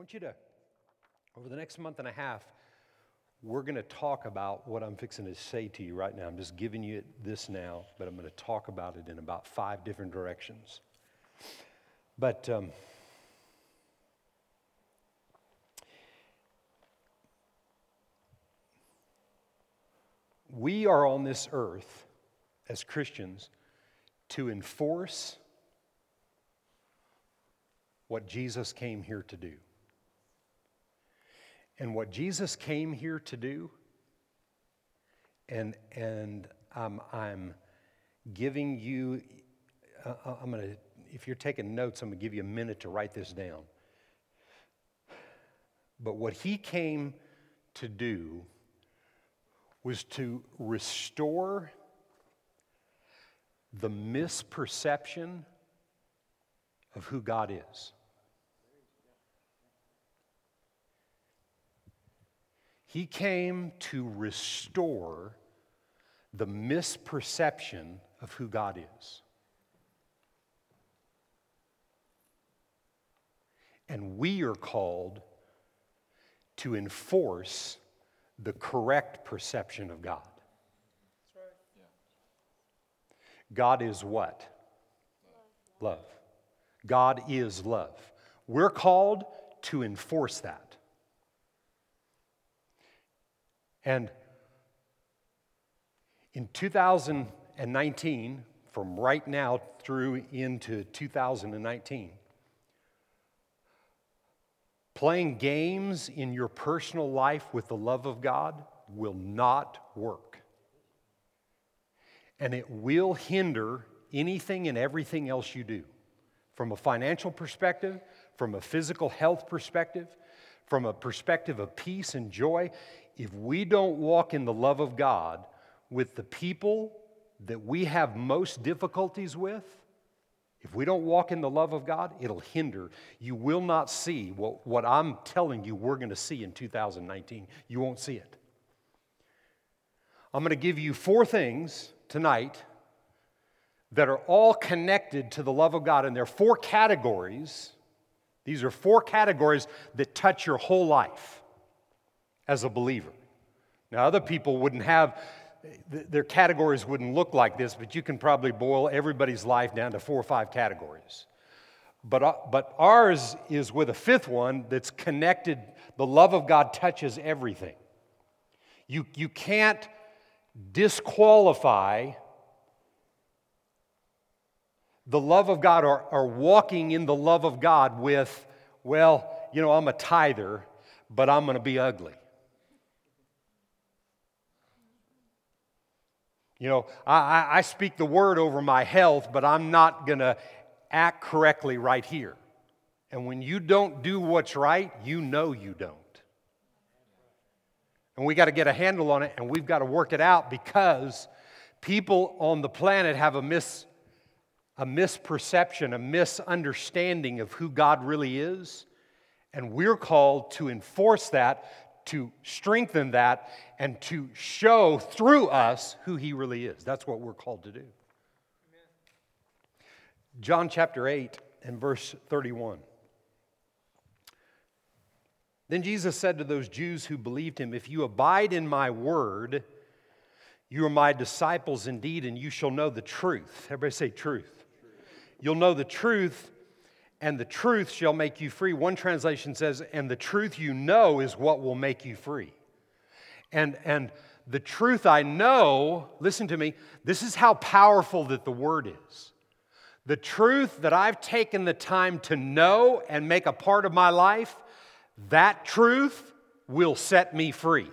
[0.00, 0.34] I want you to,
[1.36, 2.42] over the next month and a half,
[3.42, 6.26] we're going to talk about what I'm fixing to say to you right now.
[6.26, 9.46] I'm just giving you this now, but I'm going to talk about it in about
[9.46, 10.80] five different directions.
[12.18, 12.70] But um,
[20.50, 22.06] we are on this earth
[22.70, 23.50] as Christians
[24.30, 25.36] to enforce
[28.08, 29.52] what Jesus came here to do.
[31.80, 33.70] And what Jesus came here to do,
[35.48, 37.54] and, and I'm
[38.34, 39.22] giving you,
[40.04, 40.76] uh, uh I'm going to,
[41.10, 43.62] if you're taking notes, I'm going to give you a minute to write this down.
[45.98, 47.14] But what he came
[47.74, 48.42] to do
[49.82, 51.72] was to restore
[53.72, 55.44] the misperception
[56.94, 57.92] of who God is.
[62.92, 65.36] He came to restore
[66.34, 69.22] the misperception of who God is.
[73.88, 75.20] And we are called
[76.56, 77.76] to enforce
[78.40, 80.26] the correct perception of God.
[83.54, 84.44] God is what?
[85.78, 86.06] Love.
[86.88, 88.00] God is love.
[88.48, 89.22] We're called
[89.62, 90.69] to enforce that.
[93.84, 94.10] And
[96.32, 102.10] in 2019, from right now through into 2019,
[104.94, 108.54] playing games in your personal life with the love of God
[108.88, 110.40] will not work.
[112.38, 115.84] And it will hinder anything and everything else you do
[116.54, 118.00] from a financial perspective,
[118.36, 120.08] from a physical health perspective,
[120.66, 122.70] from a perspective of peace and joy
[123.20, 125.44] if we don't walk in the love of God
[125.90, 126.96] with the people
[127.44, 129.64] that we have most difficulties with,
[130.62, 132.90] if we don't walk in the love of God, it'll hinder.
[133.18, 137.46] You will not see what, what I'm telling you we're going to see in 2019.
[137.68, 138.36] You won't see it.
[140.32, 142.62] I'm going to give you four things tonight
[143.92, 147.72] that are all connected to the love of God, and there are four categories.
[148.46, 151.39] These are four categories that touch your whole life
[152.50, 153.12] as a believer.
[153.92, 155.16] Now, other people wouldn't have,
[155.88, 160.00] their categories wouldn't look like this, but you can probably boil everybody's life down to
[160.00, 161.26] four or five categories.
[162.02, 165.60] But, uh, but ours is with a fifth one that's connected.
[165.96, 167.76] The love of God touches everything.
[168.88, 169.88] You, you can't
[170.72, 172.12] disqualify
[175.06, 178.44] the love of God or, or walking in the love of God with,
[178.82, 180.64] well, you know, I'm a tither,
[181.08, 182.14] but I'm going to be ugly.
[186.60, 190.36] You know, I, I speak the word over my health, but I'm not going to
[190.90, 192.36] act correctly right here.
[193.10, 195.96] And when you don't do what's right, you know you don't.
[198.16, 200.20] And we got to get a handle on it and we've got to work it
[200.20, 201.26] out because
[201.80, 203.86] people on the planet have a, mis,
[204.76, 208.84] a misperception, a misunderstanding of who God really is.
[209.54, 211.64] And we're called to enforce that
[212.10, 216.84] to strengthen that and to show through us who he really is.
[216.84, 217.84] That's what we're called to do.
[220.40, 222.78] John chapter 8 and verse 31.
[225.68, 229.62] Then Jesus said to those Jews who believed him, If you abide in my word,
[230.68, 233.66] you are my disciples indeed, and you shall know the truth.
[233.66, 234.64] Everybody say truth.
[235.40, 236.50] You'll know the truth,
[237.20, 238.72] and the truth shall make you free.
[238.72, 242.52] One translation says, and the truth you know is what will make you free.
[243.52, 244.10] And, and
[244.46, 249.32] the truth I know, listen to me, this is how powerful that the word is.
[250.06, 254.08] The truth that I've taken the time to know and make a part of my
[254.08, 254.56] life,
[255.28, 256.32] that truth
[256.66, 257.90] will set me free.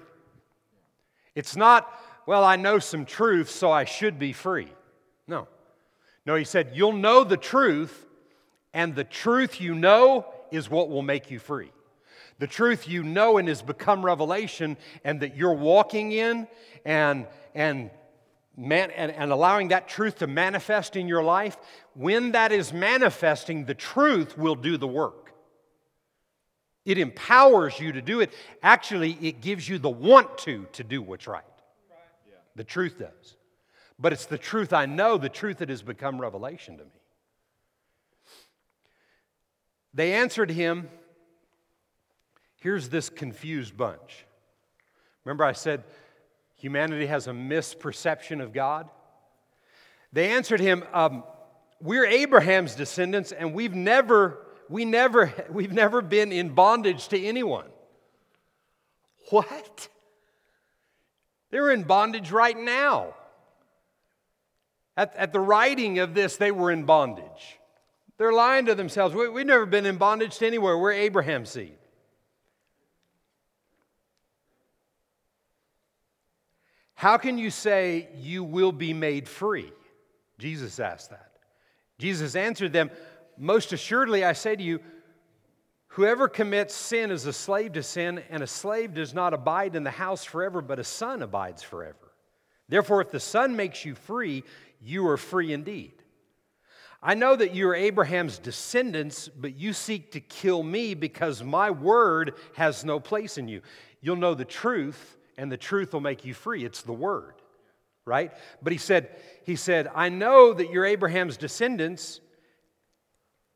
[1.36, 1.94] It's not,
[2.26, 4.70] well, I know some truth, so I should be free.
[5.28, 5.48] No.
[6.26, 8.07] No, he said, you'll know the truth,
[8.74, 11.72] and the truth you know is what will make you free.
[12.40, 16.48] The truth you know and has become revelation, and that you're walking in
[16.86, 17.26] and,
[17.56, 17.90] and,
[18.56, 21.58] man, and, and allowing that truth to manifest in your life,
[21.94, 25.34] when that is manifesting, the truth will do the work.
[26.86, 28.32] It empowers you to do it.
[28.64, 31.44] Actually, it gives you the want to to do what's right.
[32.56, 33.36] The truth does.
[34.00, 36.97] But it's the truth I know, the truth that has become revelation to me.
[39.94, 40.90] They answered him,
[42.60, 44.26] Here's this confused bunch.
[45.24, 45.84] Remember, I said
[46.56, 48.90] humanity has a misperception of God?
[50.12, 51.24] They answered him, um,
[51.82, 57.68] We're Abraham's descendants, and we've never, we never, we've never been in bondage to anyone.
[59.30, 59.90] What?
[61.52, 63.14] They're in bondage right now.
[64.96, 67.60] At, at the writing of this, they were in bondage.
[68.18, 69.14] They're lying to themselves.
[69.14, 70.78] We, we've never been in bondage to anywhere.
[70.78, 71.78] We're Abraham's seed.
[76.96, 79.72] How can you say you will be made free?
[80.40, 81.32] Jesus asked that.
[82.00, 82.90] Jesus answered them,
[83.38, 84.80] Most assuredly, I say to you,
[85.90, 89.84] whoever commits sin is a slave to sin, and a slave does not abide in
[89.84, 92.08] the house forever, but a son abides forever.
[92.70, 94.44] Therefore, if the Son makes you free,
[94.82, 95.97] you are free indeed.
[97.02, 101.70] I know that you are Abraham's descendants, but you seek to kill me because my
[101.70, 103.62] word has no place in you.
[104.02, 106.66] You'll know the truth, and the truth will make you free.
[106.66, 107.36] It's the word,
[108.06, 108.32] right?
[108.64, 112.20] But he said, he said, I know that you're Abraham's descendants,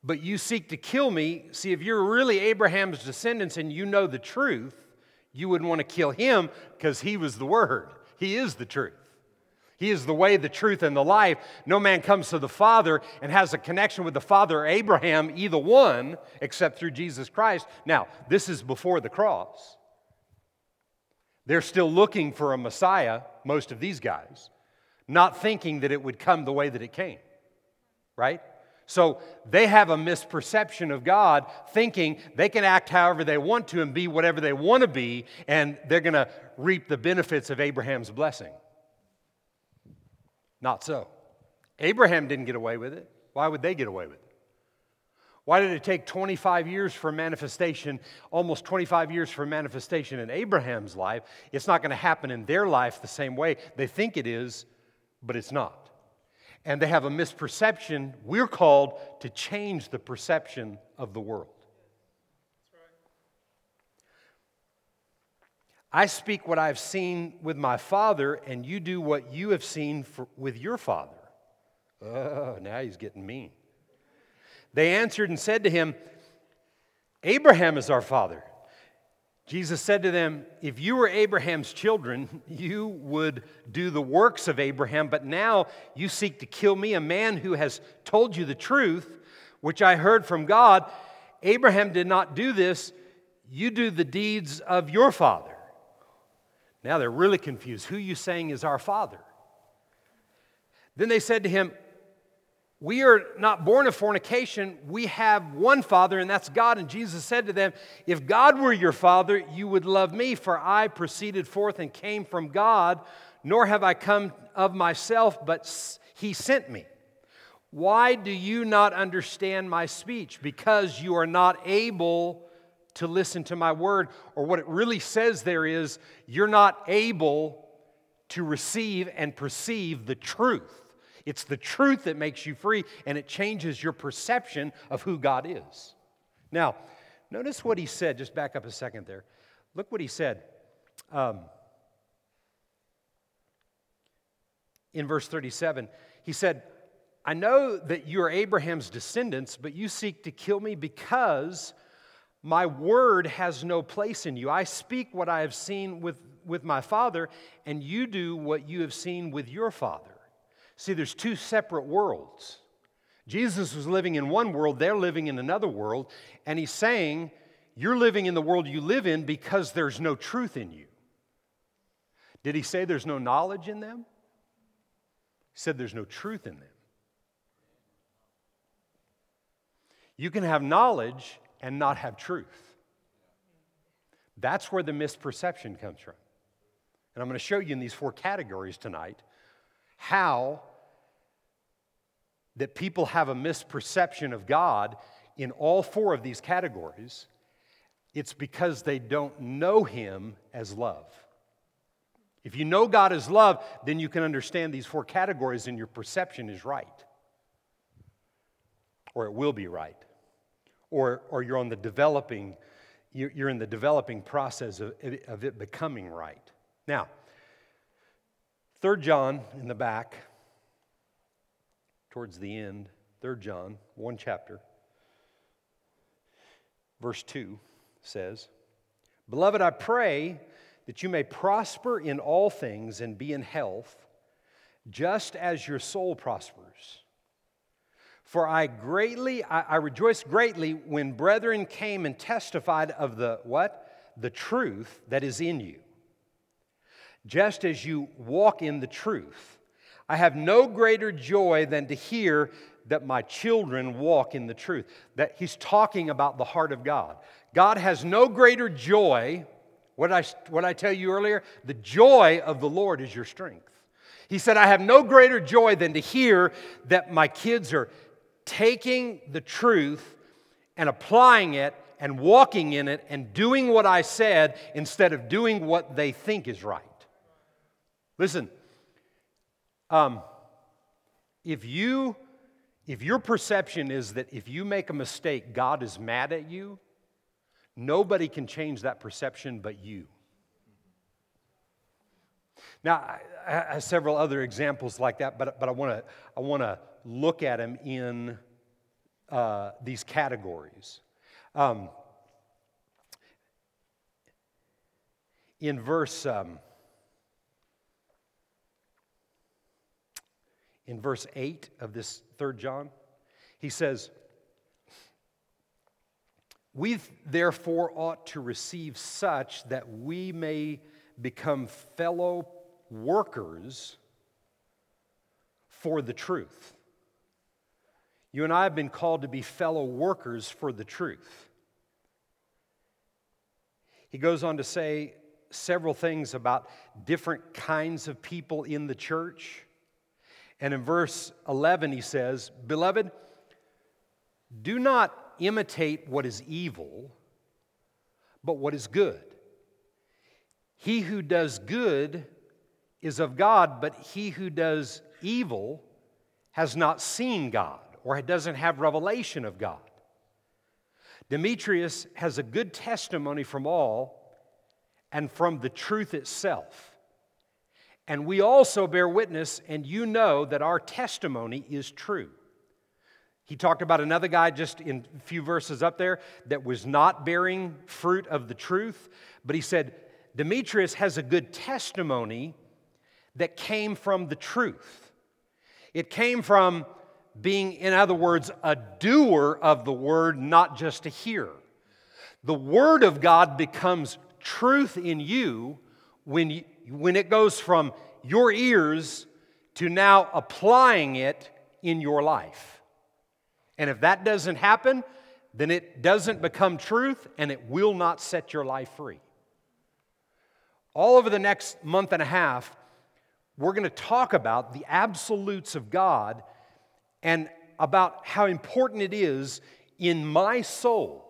[0.03, 1.45] but you seek to kill me.
[1.51, 4.75] See, if you're really Abraham's descendants and you know the truth,
[5.33, 7.89] you wouldn't want to kill him because he was the word.
[8.17, 8.93] He is the truth.
[9.81, 11.39] He is the way, the truth, and the life.
[11.65, 15.57] No man comes to the Father and has a connection with the Father Abraham, either
[15.57, 17.65] one, except through Jesus Christ.
[17.83, 19.75] Now, this is before the cross.
[21.47, 24.51] They're still looking for a Messiah, most of these guys,
[25.07, 27.17] not thinking that it would come the way that it came,
[28.15, 28.39] right?
[28.85, 29.17] So
[29.49, 33.95] they have a misperception of God, thinking they can act however they want to and
[33.95, 38.11] be whatever they want to be, and they're going to reap the benefits of Abraham's
[38.11, 38.51] blessing.
[40.61, 41.07] Not so.
[41.79, 43.09] Abraham didn't get away with it.
[43.33, 44.31] Why would they get away with it?
[45.45, 50.95] Why did it take 25 years for manifestation, almost 25 years for manifestation in Abraham's
[50.95, 51.23] life?
[51.51, 53.57] It's not going to happen in their life the same way.
[53.75, 54.65] They think it is,
[55.23, 55.89] but it's not.
[56.63, 58.13] And they have a misperception.
[58.23, 61.49] We're called to change the perception of the world.
[65.93, 70.03] I speak what I've seen with my father, and you do what you have seen
[70.03, 71.17] for, with your father.
[72.01, 73.51] Oh, now he's getting mean.
[74.73, 75.95] They answered and said to him,
[77.23, 78.43] Abraham is our father.
[79.45, 84.59] Jesus said to them, If you were Abraham's children, you would do the works of
[84.59, 88.55] Abraham, but now you seek to kill me, a man who has told you the
[88.55, 89.09] truth,
[89.59, 90.89] which I heard from God.
[91.43, 92.93] Abraham did not do this.
[93.49, 95.51] You do the deeds of your father.
[96.83, 97.85] Now they're really confused.
[97.85, 99.19] Who you saying is our father?
[100.95, 101.71] Then they said to him,
[102.79, 104.77] We are not born of fornication.
[104.87, 106.77] We have one father, and that's God.
[106.77, 107.73] And Jesus said to them,
[108.07, 112.25] If God were your father, you would love me, for I proceeded forth and came
[112.25, 112.99] from God,
[113.43, 116.85] nor have I come of myself, but he sent me.
[117.69, 120.41] Why do you not understand my speech?
[120.41, 122.49] Because you are not able
[122.95, 124.09] to listen to my word.
[124.35, 127.67] Or what it really says there is, you're not able
[128.29, 130.81] to receive and perceive the truth.
[131.25, 135.45] It's the truth that makes you free, and it changes your perception of who God
[135.47, 135.93] is.
[136.51, 136.75] Now,
[137.29, 138.17] notice what he said.
[138.17, 139.23] Just back up a second there.
[139.75, 140.43] Look what he said.
[141.11, 141.39] Um,
[144.93, 145.87] in verse 37,
[146.23, 146.63] he said,
[147.23, 151.73] I know that you are Abraham's descendants, but you seek to kill me because
[152.43, 154.49] my word has no place in you.
[154.49, 157.29] I speak what I have seen with, with my father,
[157.65, 160.11] and you do what you have seen with your father.
[160.75, 162.57] See, there's two separate worlds.
[163.27, 166.11] Jesus was living in one world, they're living in another world,
[166.45, 167.29] and he's saying,
[167.75, 170.87] You're living in the world you live in because there's no truth in you.
[172.43, 174.05] Did he say there's no knowledge in them?
[175.53, 176.67] He said there's no truth in them.
[180.17, 182.73] You can have knowledge and not have truth.
[184.37, 186.15] That's where the misperception comes from.
[187.15, 189.21] And I'm going to show you in these four categories tonight
[189.97, 190.61] how
[192.57, 194.97] that people have a misperception of God
[195.37, 197.27] in all four of these categories.
[198.13, 201.05] It's because they don't know Him as love.
[202.43, 205.87] If you know God as love, then you can understand these four categories and your
[205.87, 206.87] perception is right.
[209.13, 209.95] Or it will be right
[210.91, 212.55] or, or you're on the developing,
[213.13, 216.51] you're in the developing process of it, of it becoming right.
[216.87, 217.07] Now,
[218.81, 220.15] Third John in the back,
[222.09, 222.89] towards the end,
[223.21, 224.59] Third John, one chapter,
[226.99, 227.59] verse 2
[228.01, 228.47] says,
[229.29, 230.39] Beloved, I pray
[230.87, 233.95] that you may prosper in all things and be in health,
[234.89, 237.03] just as your soul prospers.
[238.31, 243.91] For I greatly, I, I rejoiced greatly when brethren came and testified of the what?
[244.15, 245.79] The truth that is in you.
[247.25, 249.59] Just as you walk in the truth.
[250.07, 252.51] I have no greater joy than to hear
[252.87, 254.85] that my children walk in the truth.
[255.17, 257.17] That he's talking about the heart of God.
[257.53, 259.45] God has no greater joy.
[259.97, 261.43] What I, what I tell you earlier?
[261.65, 263.67] The joy of the Lord is your strength.
[264.29, 266.53] He said, I have no greater joy than to hear
[266.85, 267.89] that my kids are
[268.51, 270.15] taking the truth
[270.77, 275.65] and applying it and walking in it and doing what I said instead of doing
[275.65, 276.81] what they think is right.
[278.17, 278.49] Listen,
[279.89, 280.21] um,
[281.43, 282.15] if you
[282.87, 286.79] if your perception is that if you make a mistake, God is mad at you,
[287.75, 290.07] Nobody can change that perception but you.
[292.83, 292.95] Now,
[293.47, 296.03] I have several other examples like that, but, but I want to
[296.35, 298.37] I wanna look at them in
[299.29, 301.01] uh, these categories.
[301.55, 301.89] Um,
[305.59, 306.59] in verse um,
[310.87, 312.89] in verse 8 of this third John,
[313.59, 314.09] he says,
[316.73, 320.81] we therefore ought to receive such that we may
[321.21, 322.47] become fellow
[322.89, 323.97] workers
[325.69, 326.73] for the truth.
[328.33, 331.49] You and I have been called to be fellow workers for the truth.
[334.09, 335.15] He goes on to say
[335.49, 336.69] several things about
[337.05, 339.65] different kinds of people in the church.
[340.61, 343.11] And in verse 11, he says, Beloved,
[344.61, 347.11] do not imitate what is evil,
[348.43, 349.23] but what is good.
[350.77, 352.25] He who does good
[353.01, 355.83] is of God, but he who does evil
[356.51, 359.79] has not seen God or doesn't have revelation of God.
[361.29, 364.21] Demetrius has a good testimony from all
[365.11, 366.95] and from the truth itself.
[368.07, 372.29] And we also bear witness, and you know that our testimony is true.
[373.45, 377.25] He talked about another guy just in a few verses up there that was not
[377.25, 379.09] bearing fruit of the truth,
[379.45, 379.93] but he said,
[380.35, 382.55] Demetrius has a good testimony
[383.35, 385.11] that came from the truth.
[385.93, 386.85] It came from
[387.39, 391.55] being, in other words, a doer of the word, not just a hearer.
[392.43, 395.79] The word of God becomes truth in you
[396.23, 399.25] when, you, when it goes from your ears
[399.75, 401.49] to now applying it
[401.81, 402.81] in your life.
[403.77, 405.03] And if that doesn't happen,
[405.53, 409.19] then it doesn't become truth and it will not set your life free.
[410.93, 412.75] All over the next month and a half,
[413.57, 416.43] we're going to talk about the absolutes of God
[417.23, 417.49] and
[417.79, 419.61] about how important it is
[419.97, 421.27] in my soul.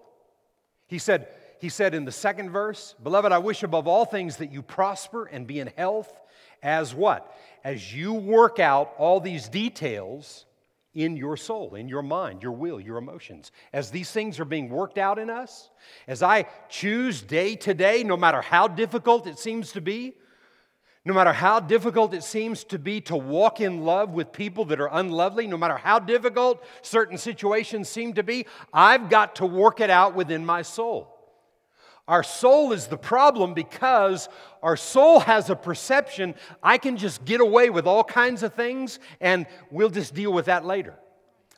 [0.87, 1.27] He said,
[1.59, 5.25] he said in the second verse, Beloved, I wish above all things that you prosper
[5.25, 6.11] and be in health
[6.63, 7.35] as what?
[7.63, 10.45] As you work out all these details
[10.93, 13.51] in your soul, in your mind, your will, your emotions.
[13.71, 15.69] As these things are being worked out in us,
[16.07, 20.15] as I choose day to day, no matter how difficult it seems to be,
[21.03, 24.79] no matter how difficult it seems to be to walk in love with people that
[24.79, 29.79] are unlovely, no matter how difficult certain situations seem to be, I've got to work
[29.79, 31.07] it out within my soul.
[32.07, 34.29] Our soul is the problem because
[34.61, 38.99] our soul has a perception I can just get away with all kinds of things
[39.19, 40.95] and we'll just deal with that later.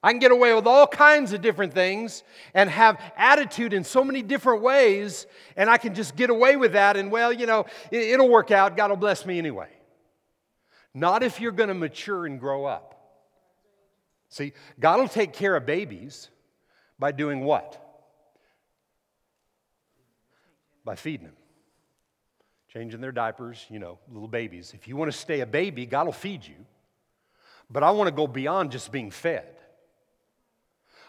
[0.03, 2.23] I can get away with all kinds of different things
[2.53, 5.25] and have attitude in so many different ways,
[5.55, 8.75] and I can just get away with that, and well, you know, it'll work out.
[8.75, 9.69] God will bless me anyway.
[10.93, 12.89] Not if you're going to mature and grow up.
[14.29, 16.29] See, God will take care of babies
[16.99, 17.79] by doing what?
[20.85, 21.35] by feeding them,
[22.71, 24.73] changing their diapers, you know, little babies.
[24.75, 26.55] If you want to stay a baby, God will feed you.
[27.69, 29.47] But I want to go beyond just being fed.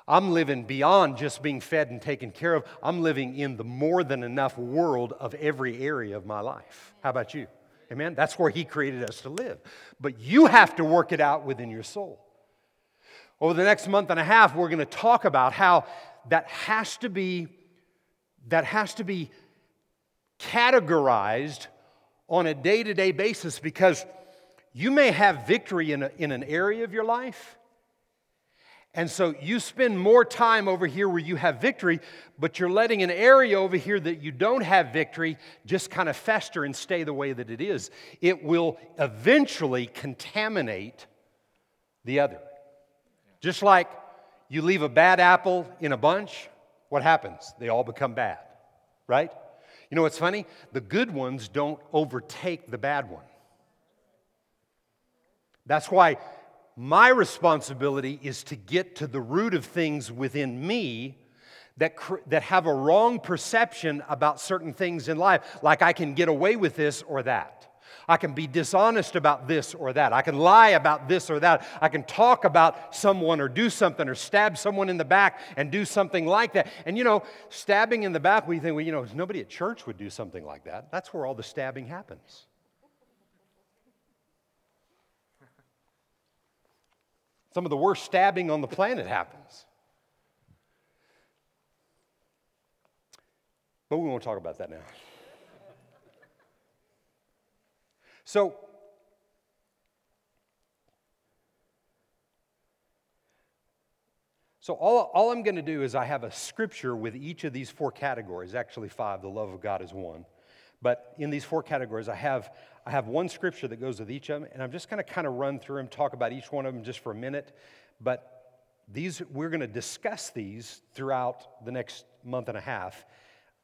[0.06, 2.64] I'm living beyond just being fed and taken care of.
[2.82, 6.94] I'm living in the more than enough world of every area of my life.
[7.02, 7.46] How about you?
[7.90, 8.14] Amen?
[8.14, 9.58] That's where He created us to live.
[10.00, 12.20] But you have to work it out within your soul.
[13.40, 15.84] Over the next month and a half, we're going to talk about how
[16.28, 17.48] that has to be
[18.48, 19.30] that has to be
[20.38, 21.66] categorized
[22.28, 24.04] on a day to day basis because
[24.72, 27.56] you may have victory in, a, in an area of your life,
[28.96, 32.00] And so you spend more time over here where you have victory,
[32.38, 35.36] but you're letting an area over here that you don't have victory
[35.66, 37.90] just kind of fester and stay the way that it is.
[38.20, 41.06] It will eventually contaminate
[42.04, 42.38] the other.
[43.40, 43.90] Just like
[44.48, 46.48] you leave a bad apple in a bunch,
[46.88, 47.52] what happens?
[47.58, 48.38] They all become bad,
[49.08, 49.32] right?
[49.90, 50.46] You know what's funny?
[50.72, 53.24] The good ones don't overtake the bad one.
[55.66, 56.18] That's why
[56.76, 61.18] my responsibility is to get to the root of things within me
[61.76, 61.94] that,
[62.28, 66.56] that have a wrong perception about certain things in life, like I can get away
[66.56, 67.68] with this or that.
[68.06, 70.12] I can be dishonest about this or that.
[70.12, 71.66] I can lie about this or that.
[71.80, 75.70] I can talk about someone or do something or stab someone in the back and
[75.70, 76.68] do something like that.
[76.84, 79.86] And you know, stabbing in the back, we think, well, you know, nobody at church
[79.86, 80.90] would do something like that.
[80.92, 82.46] That's where all the stabbing happens.
[87.54, 89.64] Some of the worst stabbing on the planet happens.
[93.88, 94.76] But we won't talk about that now.
[98.24, 98.56] So,
[104.58, 107.52] so all, all I'm going to do is I have a scripture with each of
[107.52, 110.24] these four categories, actually five, the love of God is one.
[110.84, 112.50] But in these four categories, I have,
[112.84, 115.10] I have one scripture that goes with each of them, and I'm just going to
[115.10, 117.56] kind of run through them, talk about each one of them just for a minute.
[118.02, 118.52] But
[118.92, 123.06] these, we're going to discuss these throughout the next month and a half.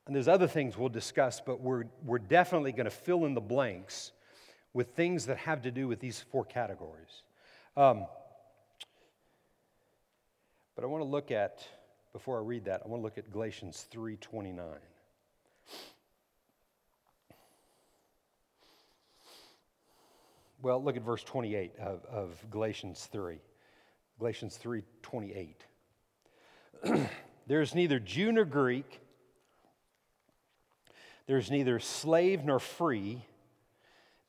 [0.06, 3.40] And there's other things we'll discuss, but we're, we're definitely going to fill in the
[3.42, 4.12] blanks
[4.72, 7.22] with things that have to do with these four categories.
[7.76, 8.06] Um,
[10.74, 11.68] but I want to look at,
[12.14, 14.56] before I read that, I want to look at Galatians 3.29.
[20.62, 23.40] Well, look at verse 28 of, of Galatians 3.
[24.18, 25.64] Galatians 3 28.
[27.46, 29.00] There's neither Jew nor Greek,
[31.26, 33.24] there's neither slave nor free,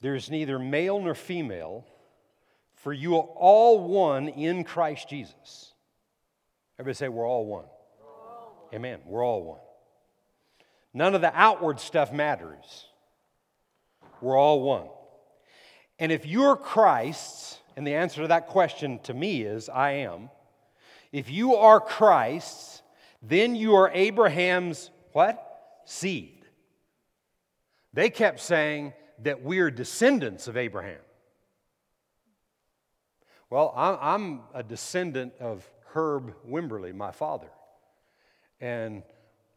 [0.01, 1.85] there's neither male nor female,
[2.73, 5.73] for you are all one in Christ Jesus.
[6.79, 7.65] Everybody say, We're all one.
[7.99, 8.75] We're all one.
[8.75, 8.99] Amen.
[9.05, 9.59] We're all one.
[10.93, 12.85] None of the outward stuff matters.
[14.19, 14.87] We're all one.
[16.01, 20.31] And if you're Christ's, and the answer to that question to me is I am.
[21.11, 22.81] If you are Christ's,
[23.21, 25.81] then you are Abraham's what?
[25.85, 26.43] Seed.
[27.93, 31.01] They kept saying that we're descendants of Abraham.
[33.51, 37.49] Well, I'm a descendant of Herb Wimberly, my father,
[38.59, 39.03] and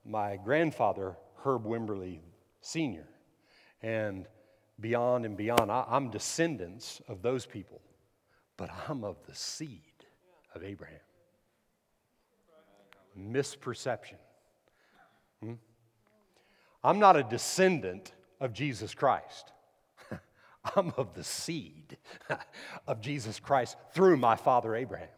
[0.05, 2.19] my grandfather, Herb Wimberly
[2.61, 3.07] Sr.
[3.81, 4.27] And
[4.81, 5.71] beyond and beyond.
[5.71, 7.81] I, am descendants of those people,
[8.57, 9.81] but I'm of the seed
[10.55, 10.99] of Abraham.
[13.19, 14.17] Misperception.
[15.43, 15.55] Hmm?
[16.83, 19.53] I'm not a descendant of Jesus Christ.
[20.77, 21.97] I'm of the seed
[22.87, 25.09] of Jesus Christ through my father Abraham.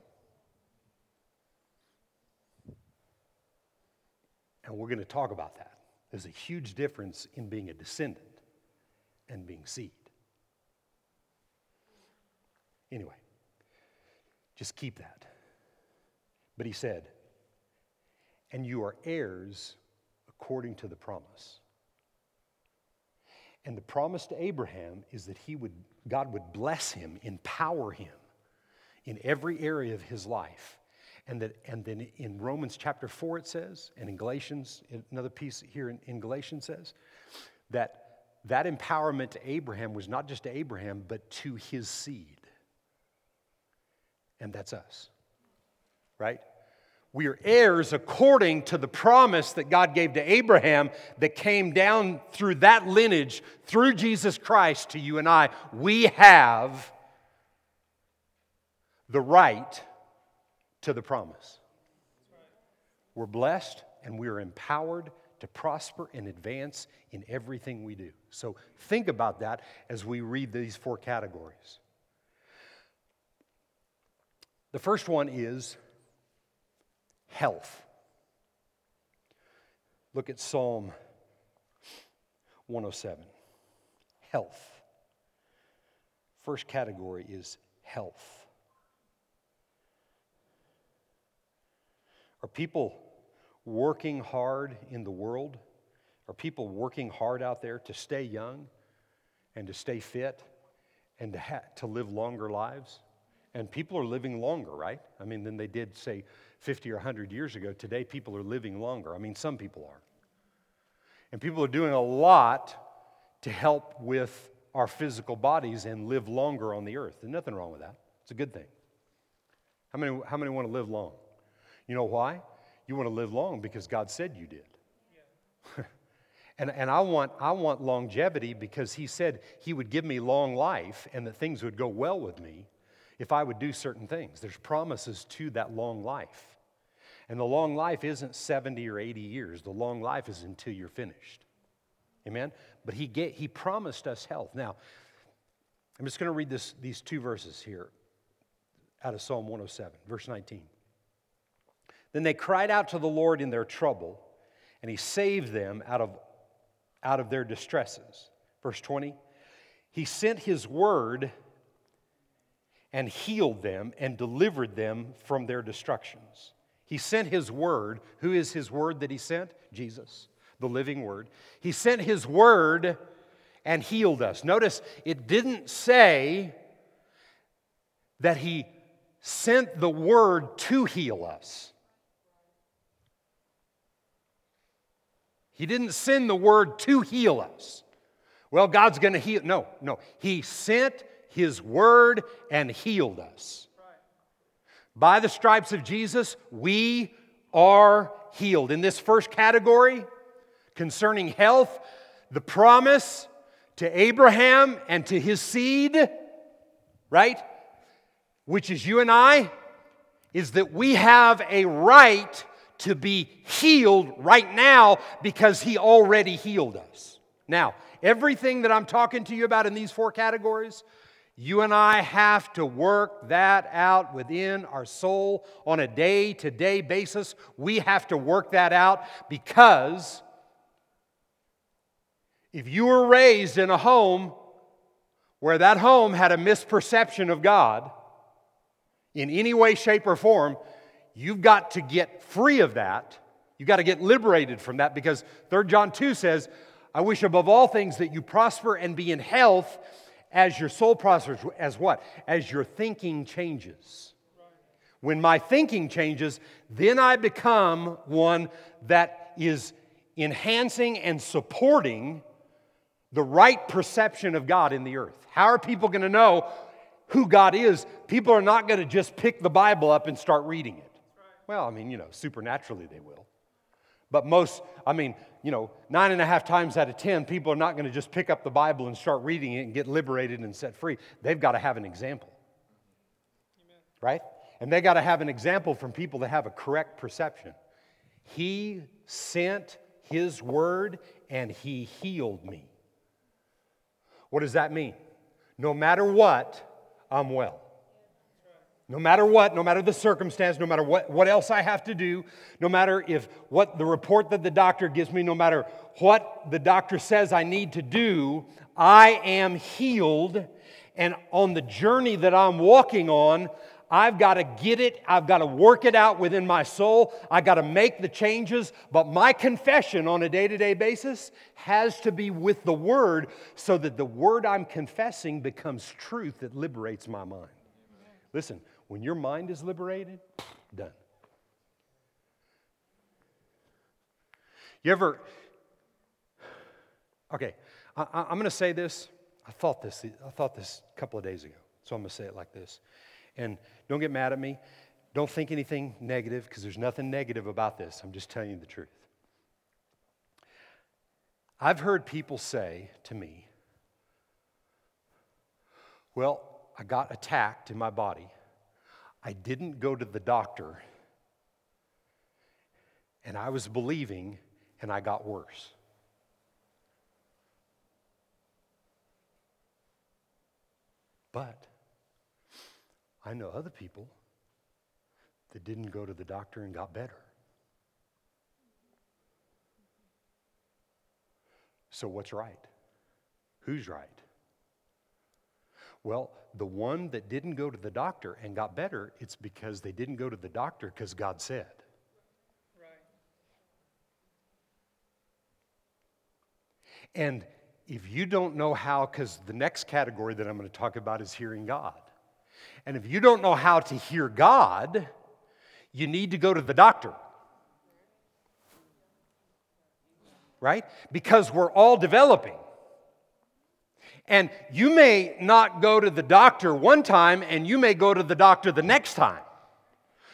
[4.66, 5.78] And we're going to talk about that.
[6.10, 8.25] There's a huge difference in being a descendant
[9.28, 9.90] and being seed.
[12.92, 13.14] Anyway,
[14.56, 15.26] just keep that.
[16.56, 17.08] But he said,
[18.52, 19.76] and you are heirs
[20.28, 21.58] according to the promise.
[23.64, 25.72] And the promise to Abraham is that he would,
[26.08, 28.14] God would bless him, empower him
[29.04, 30.78] in every area of his life.
[31.28, 35.64] And, that, and then in Romans chapter 4 it says, and in Galatians, another piece
[35.68, 36.94] here in, in Galatians says,
[37.70, 38.05] that
[38.48, 42.40] that empowerment to Abraham was not just to Abraham, but to his seed.
[44.40, 45.08] And that's us,
[46.18, 46.40] right?
[47.12, 52.20] We are heirs according to the promise that God gave to Abraham that came down
[52.32, 55.48] through that lineage, through Jesus Christ to you and I.
[55.72, 56.92] We have
[59.08, 59.82] the right
[60.82, 61.58] to the promise.
[63.14, 65.10] We're blessed and we are empowered
[65.40, 68.10] to prosper and advance in everything we do.
[68.30, 71.78] So think about that as we read these four categories.
[74.72, 75.76] The first one is
[77.28, 77.82] health.
[80.14, 80.92] Look at Psalm
[82.66, 83.24] 107
[84.30, 84.72] health.
[86.44, 88.46] First category is health.
[92.42, 92.98] Are people
[93.66, 95.58] working hard in the world?
[96.28, 98.68] Are people working hard out there to stay young
[99.54, 100.42] and to stay fit
[101.18, 103.00] and to, ha- to live longer lives
[103.56, 105.00] And people are living longer, right?
[105.18, 106.24] I mean, than they did, say,
[106.60, 107.72] 50 or 100 years ago.
[107.72, 109.14] Today, people are living longer.
[109.14, 110.02] I mean, some people are.
[111.32, 112.76] And people are doing a lot
[113.42, 117.16] to help with our physical bodies and live longer on the earth.
[117.22, 117.94] There's nothing wrong with that.
[118.20, 118.66] It's a good thing.
[119.90, 121.12] How many, how many want to live long?
[121.88, 122.42] You know why?
[122.86, 124.64] You want to live long because God said you did.
[125.76, 125.84] Yeah.
[126.58, 130.54] and and I, want, I want longevity because He said He would give me long
[130.54, 132.66] life and that things would go well with me
[133.18, 134.40] if I would do certain things.
[134.40, 136.56] There's promises to that long life.
[137.28, 140.88] And the long life isn't 70 or 80 years, the long life is until you're
[140.88, 141.44] finished.
[142.26, 142.52] Amen?
[142.84, 144.54] But He, get, he promised us health.
[144.54, 144.76] Now,
[145.98, 147.88] I'm just going to read this, these two verses here
[149.02, 150.62] out of Psalm 107, verse 19.
[152.12, 154.20] Then they cried out to the Lord in their trouble,
[154.82, 156.10] and He saved them out of,
[157.02, 158.30] out of their distresses.
[158.62, 159.14] Verse 20.
[159.90, 161.30] He sent His word
[162.92, 166.52] and healed them and delivered them from their destructions.
[166.84, 168.00] He sent His word.
[168.18, 169.50] Who is His word that He sent?
[169.72, 170.28] Jesus,
[170.60, 171.28] the living word.
[171.60, 172.96] He sent His word
[173.64, 174.44] and healed us.
[174.44, 176.54] Notice it didn't say
[178.20, 178.64] that He
[179.20, 181.72] sent the word to heal us.
[185.56, 187.82] He didn't send the word to heal us.
[188.50, 189.40] Well, God's going to heal.
[189.42, 189.98] No, no.
[190.18, 193.66] He sent His word and healed us.
[194.94, 197.12] By the stripes of Jesus, we
[197.52, 198.70] are healed.
[198.70, 200.04] In this first category,
[200.74, 201.78] concerning health,
[202.30, 203.26] the promise
[203.76, 206.08] to Abraham and to his seed,
[207.10, 207.38] right,
[208.44, 209.50] which is you and I,
[210.32, 212.44] is that we have a right
[212.78, 217.18] to be healed right now because he already healed us.
[217.48, 220.82] Now, everything that I'm talking to you about in these four categories
[221.38, 226.50] you and I have to work that out within our soul on a day to
[226.50, 227.34] day basis.
[227.58, 230.22] We have to work that out because
[232.54, 234.32] if you were raised in a home
[235.40, 237.90] where that home had a misperception of God
[239.14, 240.56] in any way, shape, or form,
[241.16, 243.18] you've got to get free of that.
[243.58, 246.48] You've got to get liberated from that because 3 John 2 says,
[246.94, 249.78] I wish above all things that you prosper and be in health
[250.30, 252.02] as your soul prospers, as what?
[252.28, 254.12] As your thinking changes.
[255.00, 256.38] When my thinking changes,
[256.68, 258.50] then I become one
[258.86, 259.72] that is
[260.16, 262.22] enhancing and supporting
[263.12, 265.16] the right perception of God in the earth.
[265.30, 266.46] How are people going to know
[267.08, 267.86] who God is?
[268.06, 270.95] People are not going to just pick the Bible up and start reading it.
[271.46, 273.26] Well, I mean, you know, supernaturally they will.
[274.10, 277.52] But most, I mean, you know, nine and a half times out of ten, people
[277.52, 279.88] are not going to just pick up the Bible and start reading it and get
[279.88, 280.98] liberated and set free.
[281.22, 282.32] They've got to have an example.
[283.64, 283.78] Amen.
[284.00, 284.20] Right?
[284.60, 287.52] And they got to have an example from people that have a correct perception.
[288.22, 292.68] He sent His word and He healed me.
[294.30, 294.94] What does that mean?
[295.58, 296.62] No matter what,
[297.10, 297.60] I'm well.
[298.88, 301.94] No matter what, no matter the circumstance, no matter what, what else I have to
[301.94, 302.24] do,
[302.60, 305.66] no matter if what the report that the doctor gives me, no matter
[305.98, 310.46] what the doctor says I need to do, I am healed.
[310.94, 313.48] And on the journey that I'm walking on,
[313.90, 317.44] I've got to get it, I've got to work it out within my soul, I've
[317.44, 318.72] got to make the changes.
[318.92, 323.28] But my confession on a day to day basis has to be with the Word
[323.56, 327.48] so that the Word I'm confessing becomes truth that liberates my mind.
[328.32, 330.20] Listen, when your mind is liberated,
[330.74, 330.90] done.
[334.82, 335.20] You ever,
[337.34, 337.54] okay,
[337.96, 339.08] I, am going to say this.
[339.46, 342.14] I thought this, I thought this a couple of days ago, so I'm going to
[342.14, 342.80] say it like this.
[343.36, 343.58] And
[343.88, 344.58] don't get mad at me.
[345.14, 348.00] Don't think anything negative because there's nothing negative about this.
[348.04, 348.88] I'm just telling you the truth.
[351.58, 353.46] I've heard people say to me,
[356.14, 356.40] Well,
[356.78, 358.28] I got attacked in my body
[359.26, 360.80] I didn't go to the doctor,
[363.24, 364.38] and I was believing,
[364.80, 365.70] and I got worse.
[371.32, 371.66] But
[373.24, 374.06] I know other people
[375.50, 377.18] that didn't go to the doctor and got better.
[381.90, 382.64] So, what's right?
[383.62, 384.06] Who's right?
[386.06, 389.90] Well, the one that didn't go to the doctor and got better, it's because they
[389.90, 391.66] didn't go to the doctor because God said.
[392.80, 392.86] Right.
[397.16, 397.44] And
[397.88, 401.20] if you don't know how, because the next category that I'm going to talk about
[401.20, 402.00] is hearing God.
[402.86, 405.08] And if you don't know how to hear God,
[405.90, 407.14] you need to go to the doctor.
[410.60, 410.84] Right?
[411.10, 412.54] Because we're all developing.
[414.28, 418.22] And you may not go to the doctor one time, and you may go to
[418.22, 419.40] the doctor the next time.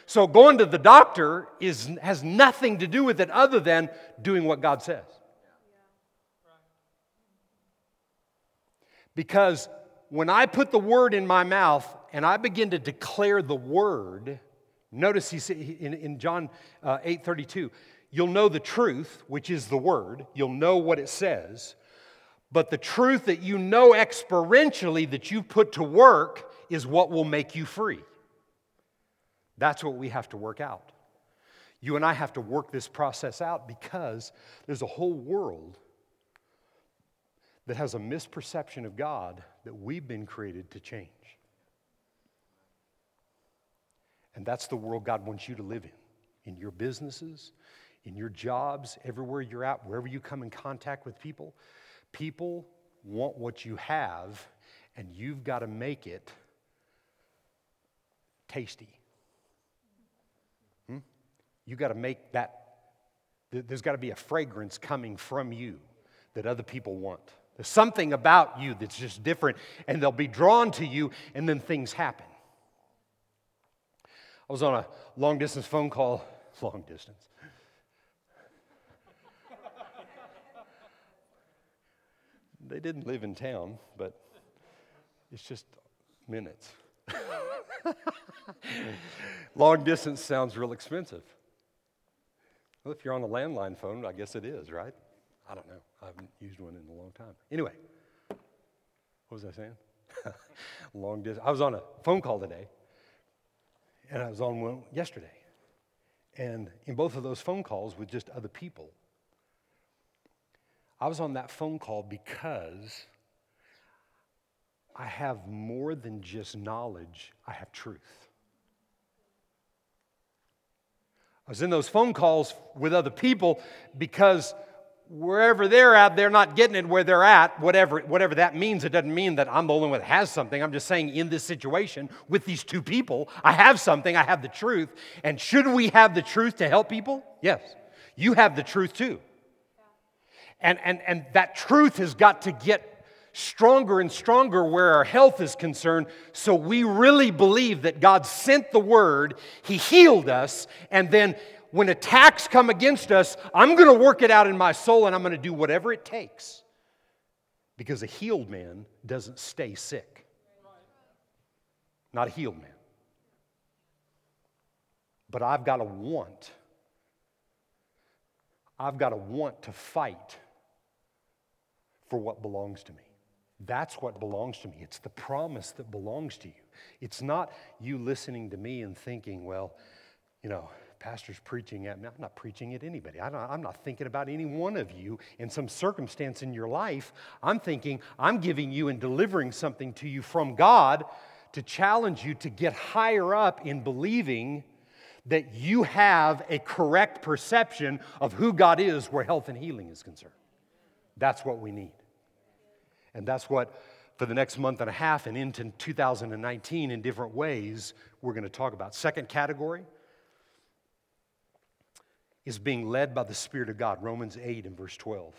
[0.06, 3.90] So going to the doctor is, has nothing to do with it other than
[4.20, 5.04] doing what God says.
[9.14, 9.68] Because
[10.08, 14.40] when I put the word in my mouth and I begin to declare the word,
[14.90, 16.50] notice he said in, in John
[16.82, 17.70] uh, 8 32,
[18.10, 21.74] you'll know the truth, which is the word, you'll know what it says,
[22.52, 27.24] but the truth that you know experientially that you put to work is what will
[27.24, 28.00] make you free.
[29.58, 30.92] That's what we have to work out.
[31.80, 34.32] You and I have to work this process out because
[34.66, 35.78] there's a whole world
[37.66, 41.08] that has a misperception of God that we've been created to change.
[44.34, 47.52] And that's the world God wants you to live in, in your businesses,
[48.04, 51.54] in your jobs, everywhere you're at, wherever you come in contact with people.
[52.12, 52.66] People
[53.04, 54.46] want what you have,
[54.96, 56.30] and you've got to make it
[58.48, 58.88] tasty.
[60.88, 60.98] Hmm?
[61.64, 62.60] You've got to make that,
[63.50, 65.78] there's got to be a fragrance coming from you
[66.34, 67.20] that other people want.
[67.56, 71.60] There's something about you that's just different, and they'll be drawn to you, and then
[71.60, 72.26] things happen.
[74.04, 74.86] I was on a
[75.16, 76.24] long distance phone call,
[76.62, 77.28] long distance.
[82.72, 84.18] They didn't live in town, but
[85.30, 85.66] it's just
[86.26, 86.70] minutes.
[89.54, 91.22] long distance sounds real expensive.
[92.82, 94.94] Well, if you're on a landline phone, I guess it is, right?
[95.48, 95.82] I don't know.
[96.02, 97.34] I haven't used one in a long time.
[97.50, 97.72] Anyway,
[98.28, 98.38] what
[99.30, 99.76] was I saying?
[100.94, 101.44] long distance.
[101.46, 102.68] I was on a phone call today,
[104.10, 105.26] and I was on one yesterday.
[106.38, 108.90] And in both of those phone calls with just other people,
[111.02, 113.06] I was on that phone call because
[114.94, 118.28] I have more than just knowledge, I have truth.
[121.44, 123.60] I was in those phone calls with other people
[123.98, 124.54] because
[125.08, 128.84] wherever they're at, they're not getting it where they're at, whatever, whatever that means.
[128.84, 130.62] It doesn't mean that I'm the only one that has something.
[130.62, 134.40] I'm just saying, in this situation with these two people, I have something, I have
[134.40, 134.90] the truth.
[135.24, 137.24] And should we have the truth to help people?
[137.40, 137.60] Yes.
[138.14, 139.18] You have the truth too.
[140.62, 145.40] And, and, and that truth has got to get stronger and stronger where our health
[145.40, 146.06] is concerned.
[146.32, 151.36] So we really believe that God sent the word, He healed us, and then
[151.70, 155.14] when attacks come against us, I'm going to work it out in my soul and
[155.14, 156.62] I'm going to do whatever it takes.
[157.78, 160.26] Because a healed man doesn't stay sick.
[162.12, 162.68] Not a healed man.
[165.30, 166.50] But I've got to want.
[168.78, 170.36] I've got to want to fight
[172.12, 173.00] for what belongs to me.
[173.64, 174.74] That's what belongs to me.
[174.80, 176.62] It's the promise that belongs to you.
[177.00, 177.50] It's not
[177.80, 179.72] you listening to me and thinking, well,
[180.42, 182.06] you know, pastor's preaching at me.
[182.06, 183.18] I'm not preaching at anybody.
[183.18, 187.14] I am not thinking about any one of you in some circumstance in your life.
[187.42, 191.04] I'm thinking I'm giving you and delivering something to you from God
[191.52, 194.64] to challenge you to get higher up in believing
[195.24, 200.02] that you have a correct perception of who God is where health and healing is
[200.02, 200.34] concerned.
[201.16, 201.92] That's what we need.
[203.14, 203.80] And that's what,
[204.16, 208.44] for the next month and a half and into 2019, in different ways, we're going
[208.44, 208.94] to talk about.
[208.94, 209.84] Second category
[212.44, 214.02] is being led by the Spirit of God.
[214.02, 215.34] Romans 8 and verse 12.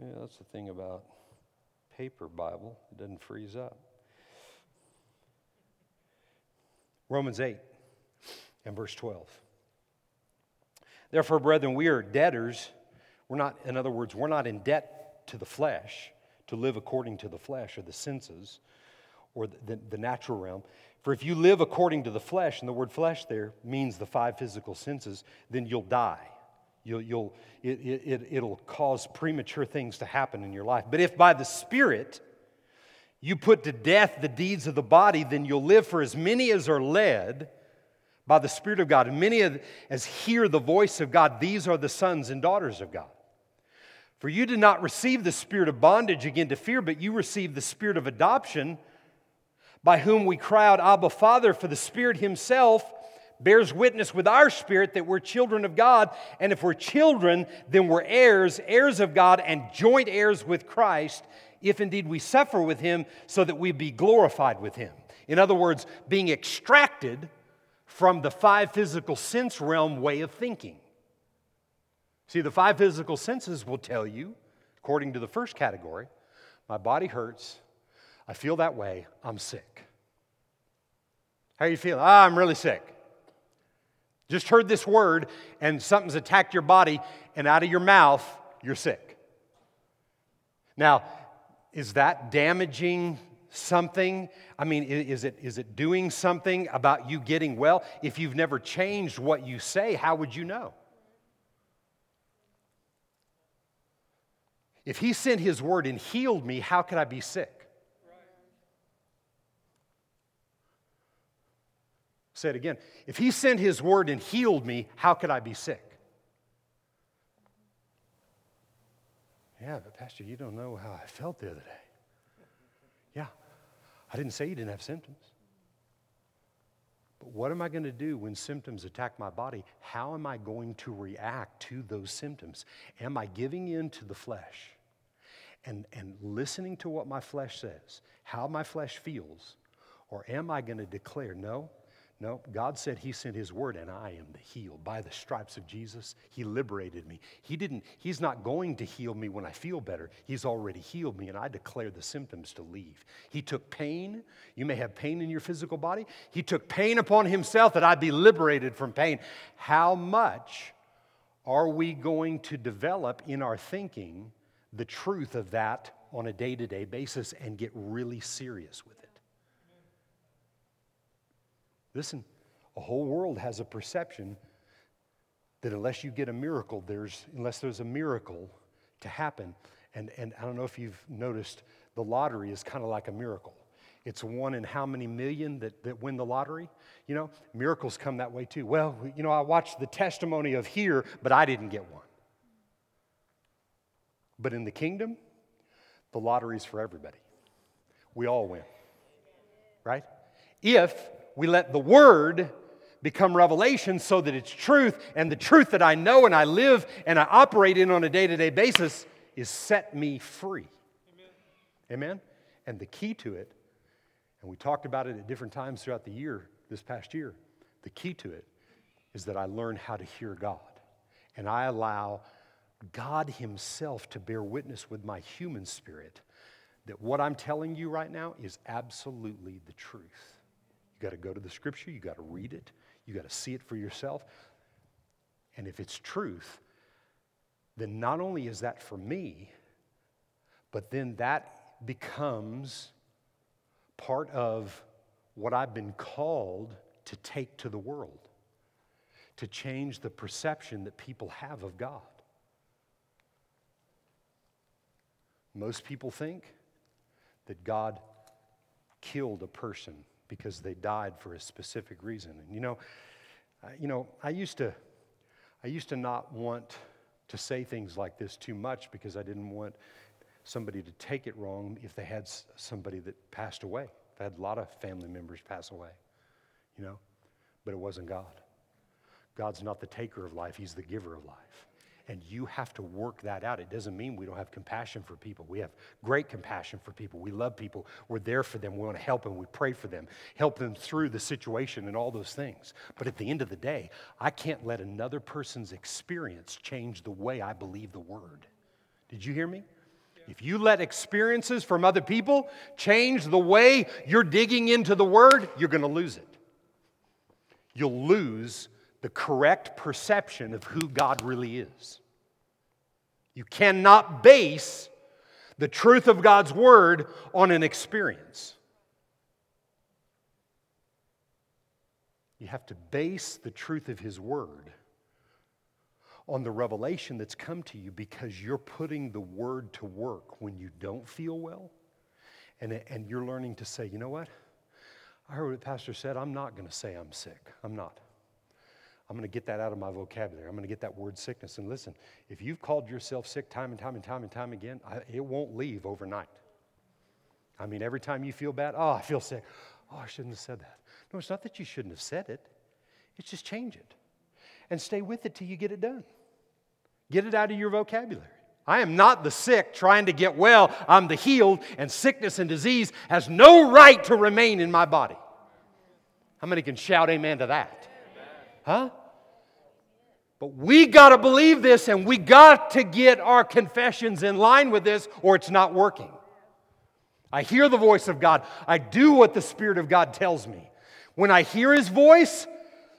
[0.00, 1.04] Yeah, that's the thing about
[1.98, 2.78] paper Bible.
[2.92, 3.76] It doesn't freeze up.
[7.10, 7.56] Romans 8
[8.64, 9.28] and verse 12.
[11.10, 12.70] Therefore, brethren, we are debtors.
[13.28, 16.12] We're not, in other words, we're not in debt to the flesh
[16.46, 18.60] to live according to the flesh or the senses
[19.34, 20.62] or the, the, the natural realm.
[21.02, 24.06] For if you live according to the flesh, and the word flesh there means the
[24.06, 26.28] five physical senses, then you'll die.
[26.90, 30.86] You'll, you'll, it, it, it'll cause premature things to happen in your life.
[30.90, 32.20] But if by the Spirit
[33.20, 36.50] you put to death the deeds of the body, then you'll live for as many
[36.50, 37.48] as are led
[38.26, 39.06] by the Spirit of God.
[39.06, 39.40] And many
[39.88, 43.10] as hear the voice of God, these are the sons and daughters of God.
[44.18, 47.54] For you did not receive the spirit of bondage again to fear, but you received
[47.54, 48.78] the spirit of adoption,
[49.84, 52.84] by whom we cry out, Abba, Father, for the Spirit Himself
[53.42, 56.10] bears witness with our spirit that we're children of God.
[56.38, 61.24] And if we're children, then we're heirs, heirs of God, and joint heirs with Christ,
[61.62, 64.92] if indeed we suffer with Him, so that we be glorified with Him.
[65.28, 67.28] In other words, being extracted
[67.86, 70.76] from the five physical sense realm way of thinking.
[72.26, 74.34] See, the five physical senses will tell you,
[74.78, 76.06] according to the first category,
[76.68, 77.58] my body hurts,
[78.28, 79.82] I feel that way, I'm sick.
[81.56, 82.00] How are you feeling?
[82.00, 82.94] Ah, I'm really sick.
[84.30, 85.26] Just heard this word
[85.60, 87.00] and something's attacked your body,
[87.34, 88.24] and out of your mouth,
[88.62, 89.18] you're sick.
[90.76, 91.02] Now,
[91.72, 93.18] is that damaging
[93.50, 94.28] something?
[94.56, 97.82] I mean, is it, is it doing something about you getting well?
[98.02, 100.74] If you've never changed what you say, how would you know?
[104.86, 107.59] If he sent his word and healed me, how could I be sick?
[112.40, 112.78] Say it again.
[113.06, 115.84] If he sent his word and healed me, how could I be sick?
[119.60, 122.46] Yeah, but Pastor, you don't know how I felt the other day.
[123.14, 123.26] Yeah,
[124.10, 125.18] I didn't say you didn't have symptoms.
[127.18, 129.62] But what am I going to do when symptoms attack my body?
[129.80, 132.64] How am I going to react to those symptoms?
[133.02, 134.70] Am I giving in to the flesh
[135.66, 139.56] and, and listening to what my flesh says, how my flesh feels?
[140.08, 141.68] Or am I going to declare, no,
[142.22, 144.84] no, God said He sent His word and I am the healed.
[144.84, 147.18] By the stripes of Jesus, He liberated me.
[147.40, 150.10] He didn't, He's not going to heal me when I feel better.
[150.26, 153.06] He's already healed me, and I declare the symptoms to leave.
[153.30, 154.22] He took pain.
[154.54, 156.06] You may have pain in your physical body.
[156.30, 159.18] He took pain upon Himself that I'd be liberated from pain.
[159.56, 160.74] How much
[161.46, 164.30] are we going to develop in our thinking
[164.74, 168.98] the truth of that on a day to day basis and get really serious with
[168.99, 168.99] it?
[171.94, 172.24] Listen,
[172.76, 174.36] a whole world has a perception
[175.62, 178.50] that unless you get a miracle, there's, unless there's a miracle
[179.00, 179.54] to happen,
[179.94, 181.62] and, and I don't know if you've noticed,
[181.96, 183.54] the lottery is kind of like a miracle.
[184.04, 186.70] It's one in how many million that, that win the lottery?
[187.06, 188.64] You know, miracles come that way too.
[188.64, 192.02] Well, you know, I watched the testimony of here, but I didn't get one.
[194.38, 195.18] But in the kingdom,
[196.12, 197.18] the lottery's for everybody.
[198.14, 198.62] We all win,
[199.84, 200.04] right?
[200.62, 200.94] If
[201.36, 202.50] we let the Word
[203.02, 206.86] become revelation so that it's truth, and the truth that I know and I live
[207.06, 209.06] and I operate in on a day to day basis
[209.36, 210.68] is set me free.
[211.14, 211.30] Amen.
[211.92, 212.20] Amen?
[212.66, 213.52] And the key to it,
[214.42, 217.34] and we talked about it at different times throughout the year, this past year,
[217.82, 218.44] the key to it
[219.14, 220.58] is that I learn how to hear God.
[221.36, 222.20] And I allow
[222.92, 226.20] God Himself to bear witness with my human spirit
[226.86, 230.39] that what I'm telling you right now is absolutely the truth.
[231.00, 232.72] You got to go to the scripture, you got to read it,
[233.06, 234.22] you got to see it for yourself.
[235.56, 236.60] And if it's truth,
[237.76, 239.50] then not only is that for me,
[240.72, 242.90] but then that becomes
[243.96, 244.82] part of
[245.34, 246.76] what I've been called
[247.06, 248.28] to take to the world,
[249.36, 252.02] to change the perception that people have of God.
[255.54, 256.44] Most people think
[257.46, 257.98] that God
[259.00, 259.94] killed a person
[260.30, 262.32] because they died for a specific reason.
[262.38, 262.78] And you know,
[263.78, 264.72] you know, I used to,
[265.62, 266.78] I used to not want
[267.28, 269.74] to say things like this too much because I didn't want
[270.44, 273.88] somebody to take it wrong if they had somebody that passed away.
[274.18, 275.90] I had a lot of family members pass away,
[276.78, 276.98] you know,
[277.64, 278.40] but it wasn't God.
[279.36, 281.66] God's not the taker of life, He's the giver of life
[282.08, 283.60] and you have to work that out.
[283.60, 285.44] It doesn't mean we don't have compassion for people.
[285.48, 285.70] We have
[286.04, 287.20] great compassion for people.
[287.20, 287.86] We love people.
[288.08, 288.76] We're there for them.
[288.76, 289.36] We want to help them.
[289.36, 292.74] We pray for them, help them through the situation and all those things.
[292.96, 297.10] But at the end of the day, I can't let another person's experience change the
[297.10, 298.46] way I believe the word.
[299.08, 299.64] Did you hear me?
[300.28, 305.48] If you let experiences from other people change the way you're digging into the word,
[305.58, 306.28] you're going to lose it.
[307.74, 308.68] You'll lose
[309.02, 312.00] the correct perception of who God really is.
[313.34, 314.88] You cannot base
[315.58, 318.54] the truth of God's word on an experience.
[322.38, 324.72] You have to base the truth of His word
[326.26, 330.56] on the revelation that's come to you because you're putting the word to work when
[330.56, 331.70] you don't feel well.
[332.60, 334.28] And, and you're learning to say, you know what?
[335.28, 336.16] I heard what pastor said.
[336.16, 337.52] I'm not going to say I'm sick.
[337.62, 337.98] I'm not.
[339.10, 340.46] I'm going to get that out of my vocabulary.
[340.46, 341.58] I'm going to get that word sickness.
[341.58, 341.96] And listen,
[342.28, 345.24] if you've called yourself sick time and time and time and time again, I, it
[345.24, 346.28] won't leave overnight.
[347.58, 349.42] I mean, every time you feel bad, oh, I feel sick.
[349.92, 350.78] Oh, I shouldn't have said that.
[351.12, 352.46] No, it's not that you shouldn't have said it,
[353.18, 353.94] it's just change it
[354.70, 356.04] and stay with it till you get it done.
[357.10, 358.24] Get it out of your vocabulary.
[358.64, 360.72] I am not the sick trying to get well.
[360.86, 365.16] I'm the healed, and sickness and disease has no right to remain in my body.
[366.38, 367.88] How many can shout amen to that?
[368.64, 368.90] Huh?
[370.40, 374.70] But we got to believe this and we got to get our confessions in line
[374.70, 376.10] with this or it's not working.
[377.30, 378.42] I hear the voice of God.
[378.66, 380.68] I do what the Spirit of God tells me.
[381.14, 382.46] When I hear His voice,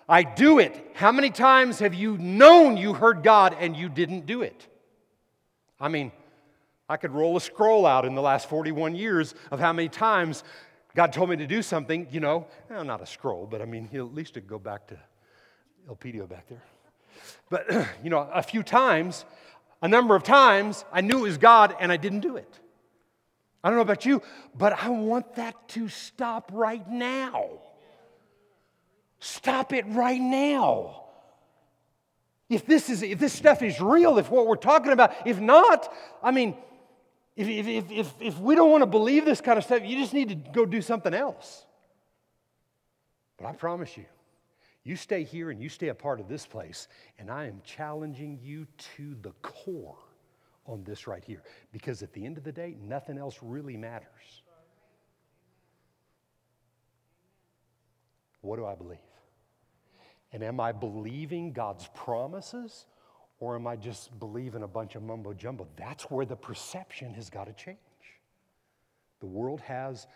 [0.07, 0.91] I do it.
[0.93, 4.67] How many times have you known you heard God and you didn't do it?
[5.79, 6.11] I mean,
[6.87, 10.43] I could roll a scroll out in the last 41 years of how many times
[10.95, 13.89] God told me to do something, you know, well, not a scroll, but I mean,
[13.93, 14.97] at least to go back to
[15.89, 16.61] Elpidio back there.
[17.49, 17.69] But,
[18.03, 19.25] you know, a few times,
[19.81, 22.59] a number of times, I knew it was God and I didn't do it.
[23.63, 24.21] I don't know about you,
[24.57, 27.49] but I want that to stop right now.
[29.19, 31.03] Stop it right now.
[32.49, 35.93] If this is if this stuff is real, if what we're talking about, if not,
[36.21, 36.55] I mean,
[37.35, 40.13] if, if, if, if we don't want to believe this kind of stuff, you just
[40.13, 41.65] need to go do something else.
[43.37, 44.05] But I promise you,
[44.83, 46.87] you stay here and you stay a part of this place,
[47.19, 48.65] and I am challenging you
[48.95, 49.97] to the core
[50.65, 51.43] on this right here.
[51.71, 54.41] Because at the end of the day, nothing else really matters.
[58.41, 58.97] What do I believe?
[60.33, 62.87] And am I believing God's promises
[63.39, 65.67] or am I just believing a bunch of mumbo jumbo?
[65.75, 67.77] That's where the perception has got to change.
[69.19, 70.07] The world has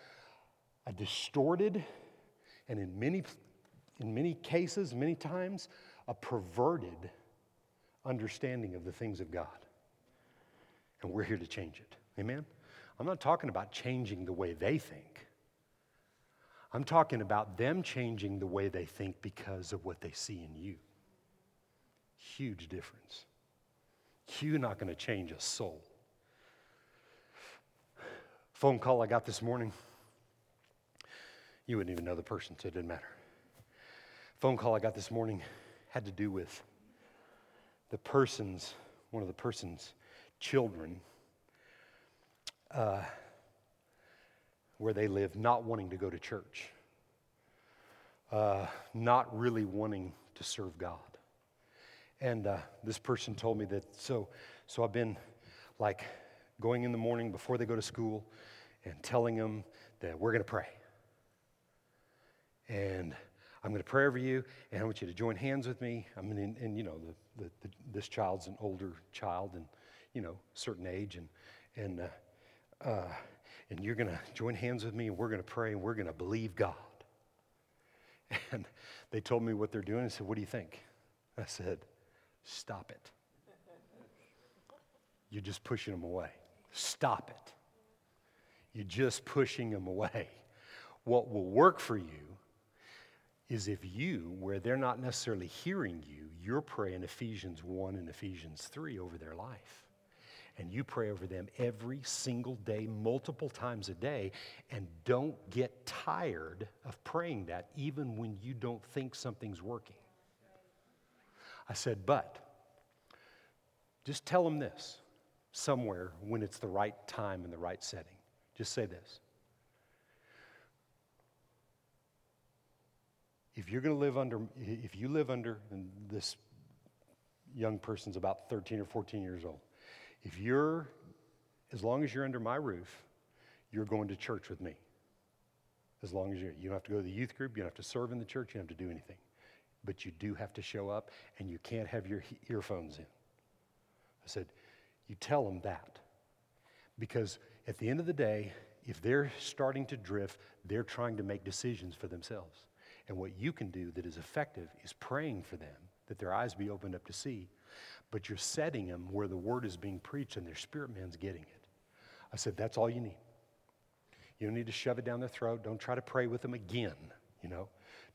[0.86, 1.84] a distorted
[2.68, 3.22] and in many
[4.00, 5.68] in many cases, many times,
[6.08, 7.10] a perverted
[8.04, 9.46] understanding of the things of God.
[11.02, 11.96] And we're here to change it.
[12.20, 12.44] Amen?
[12.98, 15.26] I'm not talking about changing the way they think.
[16.72, 20.54] I'm talking about them changing the way they think because of what they see in
[20.60, 20.76] you.
[22.16, 23.24] Huge difference.
[24.40, 25.82] You're not going to change a soul.
[28.52, 29.72] Phone call I got this morning.
[31.66, 33.15] You wouldn't even know the person, so it didn't matter
[34.46, 35.42] phone call I got this morning
[35.88, 36.62] had to do with
[37.90, 38.74] the person's,
[39.10, 39.92] one of the person's
[40.38, 41.00] children,
[42.70, 43.02] uh,
[44.78, 46.68] where they live, not wanting to go to church,
[48.30, 51.00] uh, not really wanting to serve God.
[52.20, 54.28] And uh, this person told me that, so,
[54.68, 55.16] so I've been
[55.80, 56.04] like
[56.60, 58.24] going in the morning before they go to school
[58.84, 59.64] and telling them
[59.98, 60.68] that we're going to pray.
[62.68, 63.12] And
[63.66, 66.06] I'm going to pray over you, and I want you to join hands with me.
[66.16, 67.00] I mean, and, and you know,
[67.36, 69.64] the, the, the, this child's an older child, and
[70.14, 71.28] you know, certain age, and
[71.74, 73.08] and uh, uh,
[73.68, 75.96] and you're going to join hands with me, and we're going to pray, and we're
[75.96, 76.74] going to believe God.
[78.52, 78.66] And
[79.10, 80.04] they told me what they're doing.
[80.04, 80.84] I said, "What do you think?"
[81.36, 81.78] I said,
[82.44, 83.10] "Stop it.
[85.30, 86.30] You're just pushing them away.
[86.70, 87.52] Stop it.
[88.74, 90.28] You're just pushing them away.
[91.02, 92.35] What will work for you
[93.48, 98.68] is if you, where they're not necessarily hearing you, you're praying Ephesians 1 and Ephesians
[98.72, 99.84] 3 over their life.
[100.58, 104.32] And you pray over them every single day, multiple times a day,
[104.70, 109.96] and don't get tired of praying that even when you don't think something's working.
[111.68, 112.38] I said, but
[114.04, 114.98] just tell them this
[115.52, 118.16] somewhere when it's the right time and the right setting.
[118.54, 119.20] Just say this
[123.56, 126.36] if you're going to live under, if you live under, and this
[127.54, 129.60] young person's about 13 or 14 years old,
[130.22, 130.88] if you're,
[131.72, 133.02] as long as you're under my roof,
[133.72, 134.74] you're going to church with me.
[136.02, 137.68] As long as you're, you don't have to go to the youth group, you don't
[137.68, 139.16] have to serve in the church, you don't have to do anything.
[139.84, 143.04] But you do have to show up, and you can't have your earphones in.
[143.04, 144.46] I said,
[145.08, 145.98] you tell them that.
[146.98, 148.52] Because at the end of the day,
[148.86, 152.58] if they're starting to drift, they're trying to make decisions for themselves.
[153.08, 155.76] And what you can do that is effective is praying for them
[156.08, 157.48] that their eyes be opened up to see.
[158.10, 161.42] But you're setting them where the word is being preached and their spirit man's getting
[161.42, 161.64] it.
[162.32, 163.18] I said, that's all you need.
[164.38, 165.64] You don't need to shove it down their throat.
[165.64, 166.94] Don't try to pray with them again,
[167.42, 167.68] you know.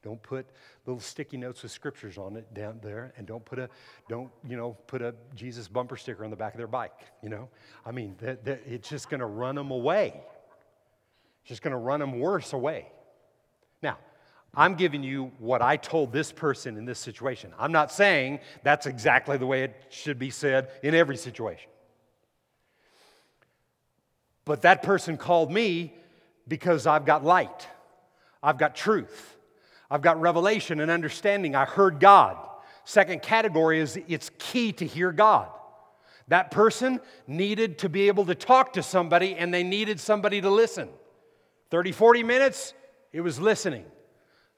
[0.04, 0.48] Don't put
[0.86, 3.70] little sticky notes with scriptures on it down there, and don't put a,
[4.10, 7.00] don't you know, put a Jesus bumper sticker on the back of their bike.
[7.22, 7.50] You know,
[7.86, 10.22] I mean, that, that, it's just going to run them away.
[11.42, 12.88] It's just going to run them worse away.
[13.84, 13.98] Now,
[14.54, 17.54] I'm giving you what I told this person in this situation.
[17.58, 21.70] I'm not saying that's exactly the way it should be said in every situation.
[24.44, 25.94] But that person called me
[26.48, 27.68] because I've got light,
[28.44, 29.38] I've got truth,
[29.90, 31.56] I've got revelation and understanding.
[31.56, 32.38] I heard God.
[32.84, 35.48] Second category is it's key to hear God.
[36.28, 40.50] That person needed to be able to talk to somebody and they needed somebody to
[40.50, 40.90] listen.
[41.70, 42.74] 30, 40 minutes,
[43.14, 43.86] it was listening.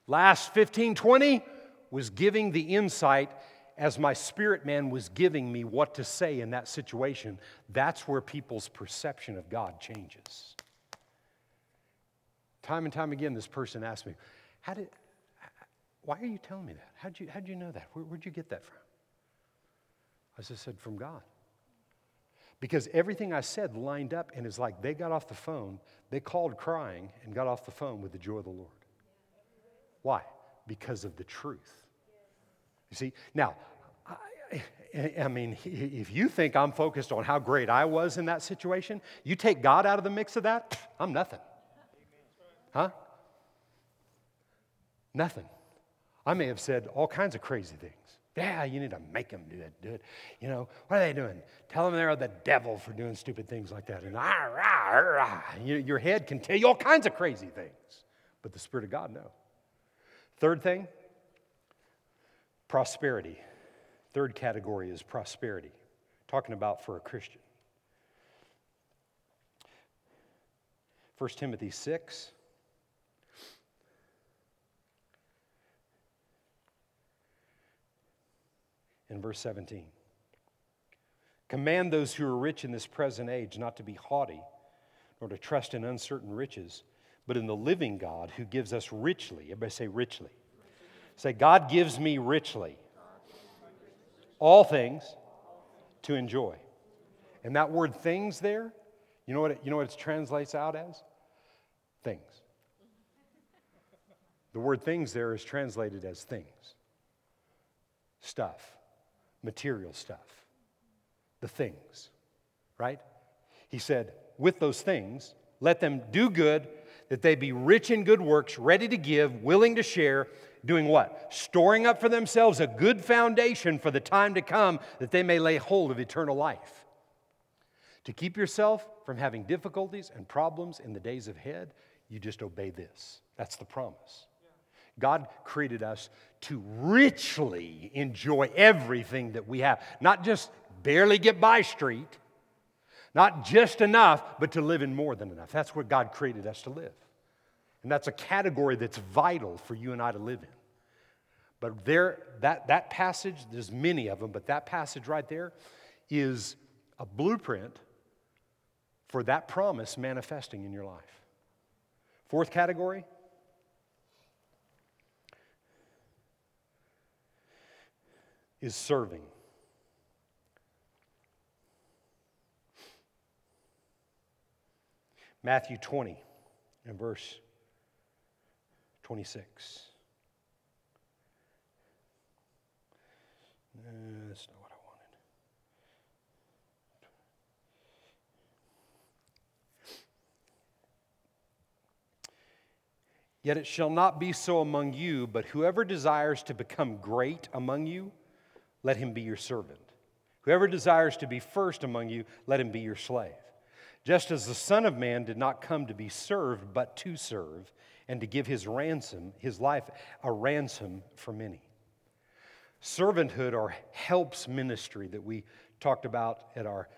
[0.08, 1.44] Last 15, 20
[1.92, 3.32] was giving the insight
[3.78, 7.40] as my spirit man was giving me what to say in that situation.
[7.70, 10.56] That's where people's perception of God changes.
[12.62, 14.14] Time and time again, this person asked me,
[14.62, 14.90] How did,
[16.04, 16.90] why are you telling me that?
[16.96, 17.88] How'd you, how'd you know that?
[17.94, 18.78] Where, where'd you get that from?
[20.38, 21.22] I just said, From God.
[22.60, 25.80] Because everything I said lined up, and it's like they got off the phone,
[26.12, 28.70] they called crying and got off the phone with the joy of the Lord.
[30.04, 30.22] Why?
[30.68, 31.84] Because of the truth.
[32.92, 33.56] You see, now,
[34.06, 38.44] I, I, mean, if you think I'm focused on how great I was in that
[38.44, 41.40] situation, you take God out of the mix of that, I'm nothing.
[42.72, 42.90] Huh?
[45.14, 45.46] Nothing.
[46.26, 47.94] I may have said all kinds of crazy things.
[48.36, 49.74] Yeah, you need to make them do it.
[49.82, 50.02] Do it.
[50.42, 51.40] You know, what are they doing?
[51.70, 54.04] Tell them they're the devil for doing stupid things like that.
[54.04, 55.42] And ah, rah, rah.
[55.64, 58.04] your head can tell you all kinds of crazy things,
[58.42, 59.30] but the Spirit of God, no.
[60.38, 60.88] Third thing,
[62.68, 63.40] prosperity.
[64.14, 65.72] Third category is prosperity.
[66.28, 67.42] Talking about for a Christian.
[71.18, 72.32] 1 Timothy 6.
[79.14, 79.86] in verse 17.
[81.48, 84.42] Command those who are rich in this present age not to be haughty,
[85.22, 86.84] nor to trust in uncertain riches,
[87.28, 89.46] but in the living God who gives us richly.
[89.46, 90.30] Everybody say richly.
[91.16, 92.78] Say, God gives me richly
[94.40, 95.04] all things
[96.04, 96.56] to enjoy.
[97.44, 98.74] And that word things there,
[99.26, 101.02] you know what it, you know what it translates out as?
[102.04, 102.42] Things.
[104.54, 106.76] The word things there is translated as things,
[108.22, 108.74] stuff
[109.44, 110.46] material stuff,
[111.42, 112.10] the things,
[112.78, 113.00] right?
[113.70, 116.68] He said, with those things, let them do good,
[117.10, 120.28] that they be rich in good works, ready to give, willing to share,
[120.66, 121.28] doing what?
[121.32, 125.40] Storing up for themselves a good foundation for the time to come, that they may
[125.40, 126.86] lay hold of eternal life.
[128.06, 131.74] To keep yourself from having difficulties and problems in the days ahead,
[132.10, 133.22] you just obey this.
[133.38, 134.28] That's the promise.
[135.00, 136.10] God created us
[136.42, 140.52] to richly enjoy everything that we have, not just
[140.84, 142.20] barely get by street,
[143.16, 145.52] not just enough, but to live in more than enough.
[145.52, 146.94] That's where God created us to live.
[147.84, 150.50] And that's a category that's vital for you and I to live in.
[151.60, 155.54] But there, that, that passage, there's many of them, but that passage right there
[156.10, 156.56] is
[157.00, 157.80] a blueprint
[159.08, 161.02] for that promise manifesting in your life.
[162.30, 163.06] Fourth category
[168.60, 169.22] is serving.
[175.44, 176.18] Matthew 20
[176.86, 177.36] and verse
[179.04, 179.82] 26.
[183.78, 183.90] Uh,
[184.30, 185.18] that's not what I wanted.
[193.44, 197.86] Yet it shall not be so among you, but whoever desires to become great among
[197.86, 198.14] you,
[198.84, 199.80] let him be your servant.
[200.42, 203.32] Whoever desires to be first among you, let him be your slave.
[204.06, 207.72] Just as the Son of Man did not come to be served, but to serve,
[208.08, 209.90] and to give his ransom, his life,
[210.24, 211.62] a ransom for many.
[212.82, 215.46] Servanthood or helps ministry that we
[215.80, 216.90] talked about at our,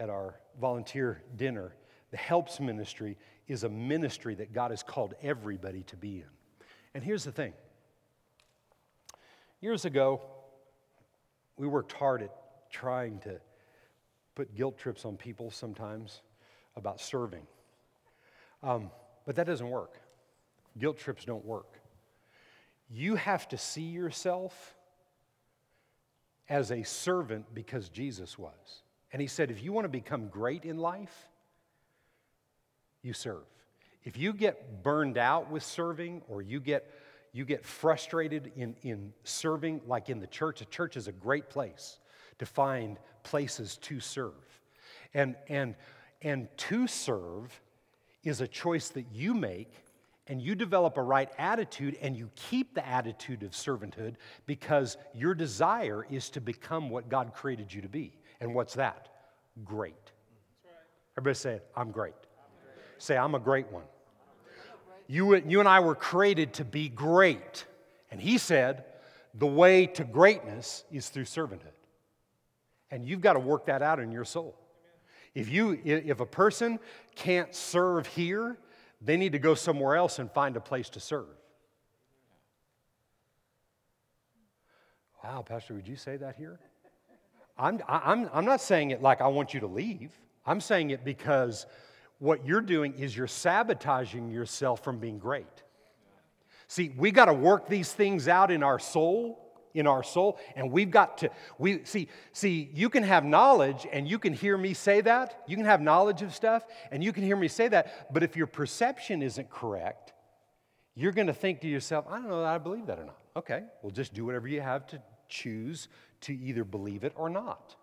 [0.00, 1.74] at our volunteer dinner,
[2.10, 6.66] the helps ministry is a ministry that God has called everybody to be in.
[6.94, 7.52] And here's the thing
[9.60, 10.22] years ago,
[11.58, 12.32] we worked hard at
[12.70, 13.38] trying to
[14.34, 16.22] put guilt trips on people sometimes
[16.78, 17.46] about serving.
[18.62, 18.90] Um,
[19.26, 19.98] but that doesn't work.
[20.78, 21.80] Guilt trips don't work.
[22.90, 24.74] You have to see yourself
[26.48, 28.82] as a servant because Jesus was.
[29.12, 31.28] And he said, if you want to become great in life,
[33.02, 33.44] you serve.
[34.04, 36.90] If you get burned out with serving or you get
[37.32, 41.50] you get frustrated in, in serving, like in the church, a church is a great
[41.50, 41.98] place
[42.38, 44.32] to find places to serve.
[45.14, 45.74] And, and,
[46.22, 47.60] and to serve
[48.24, 49.72] is a choice that you make
[50.26, 54.14] and you develop a right attitude and you keep the attitude of servanthood
[54.46, 58.12] because your desire is to become what God created you to be.
[58.40, 59.08] And what's that?
[59.64, 59.94] Great.
[61.16, 62.14] Everybody say, I'm great.
[62.98, 63.84] Say, I'm a great one.
[65.06, 67.64] You, you and I were created to be great.
[68.10, 68.84] And he said,
[69.34, 71.72] the way to greatness is through servanthood.
[72.90, 74.57] And you've got to work that out in your soul.
[75.38, 76.80] If, you, if a person
[77.14, 78.58] can't serve here,
[79.00, 81.28] they need to go somewhere else and find a place to serve.
[85.22, 86.58] Wow, Pastor, would you say that here?
[87.56, 90.10] I'm, I'm, I'm not saying it like I want you to leave.
[90.44, 91.66] I'm saying it because
[92.18, 95.46] what you're doing is you're sabotaging yourself from being great.
[96.66, 100.70] See, we got to work these things out in our soul, in our soul, and
[100.70, 104.74] we've got to we see see you can have knowledge and you can hear me
[104.74, 105.42] say that.
[105.46, 108.36] You can have knowledge of stuff and you can hear me say that, but if
[108.36, 110.12] your perception isn't correct,
[110.94, 113.18] you're going to think to yourself, I don't know that I believe that or not.
[113.36, 115.88] Okay, well just do whatever you have to choose
[116.22, 117.76] to either believe it or not.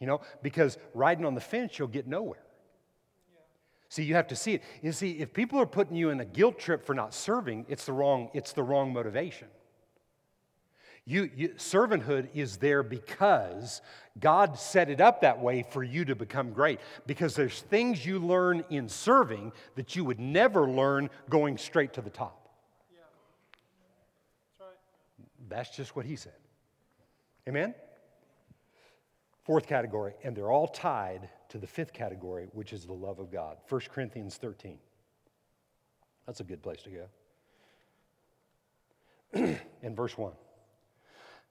[0.00, 2.42] You know, because riding on the fence, you'll get nowhere.
[3.88, 4.62] See, you have to see it.
[4.82, 7.86] You see, if people are putting you in a guilt trip for not serving, it's
[7.86, 9.48] the wrong, it's the wrong motivation.
[11.08, 13.80] You, you, servanthood is there because
[14.20, 16.80] God set it up that way for you to become great.
[17.06, 22.02] Because there's things you learn in serving that you would never learn going straight to
[22.02, 22.50] the top.
[22.92, 22.98] Yeah.
[24.58, 25.48] That's right.
[25.48, 26.36] That's just what he said.
[27.48, 27.74] Amen?
[29.44, 33.32] Fourth category, and they're all tied to the fifth category, which is the love of
[33.32, 33.56] God.
[33.70, 34.76] 1 Corinthians 13.
[36.26, 36.90] That's a good place to
[39.32, 39.56] go.
[39.82, 40.32] in verse 1.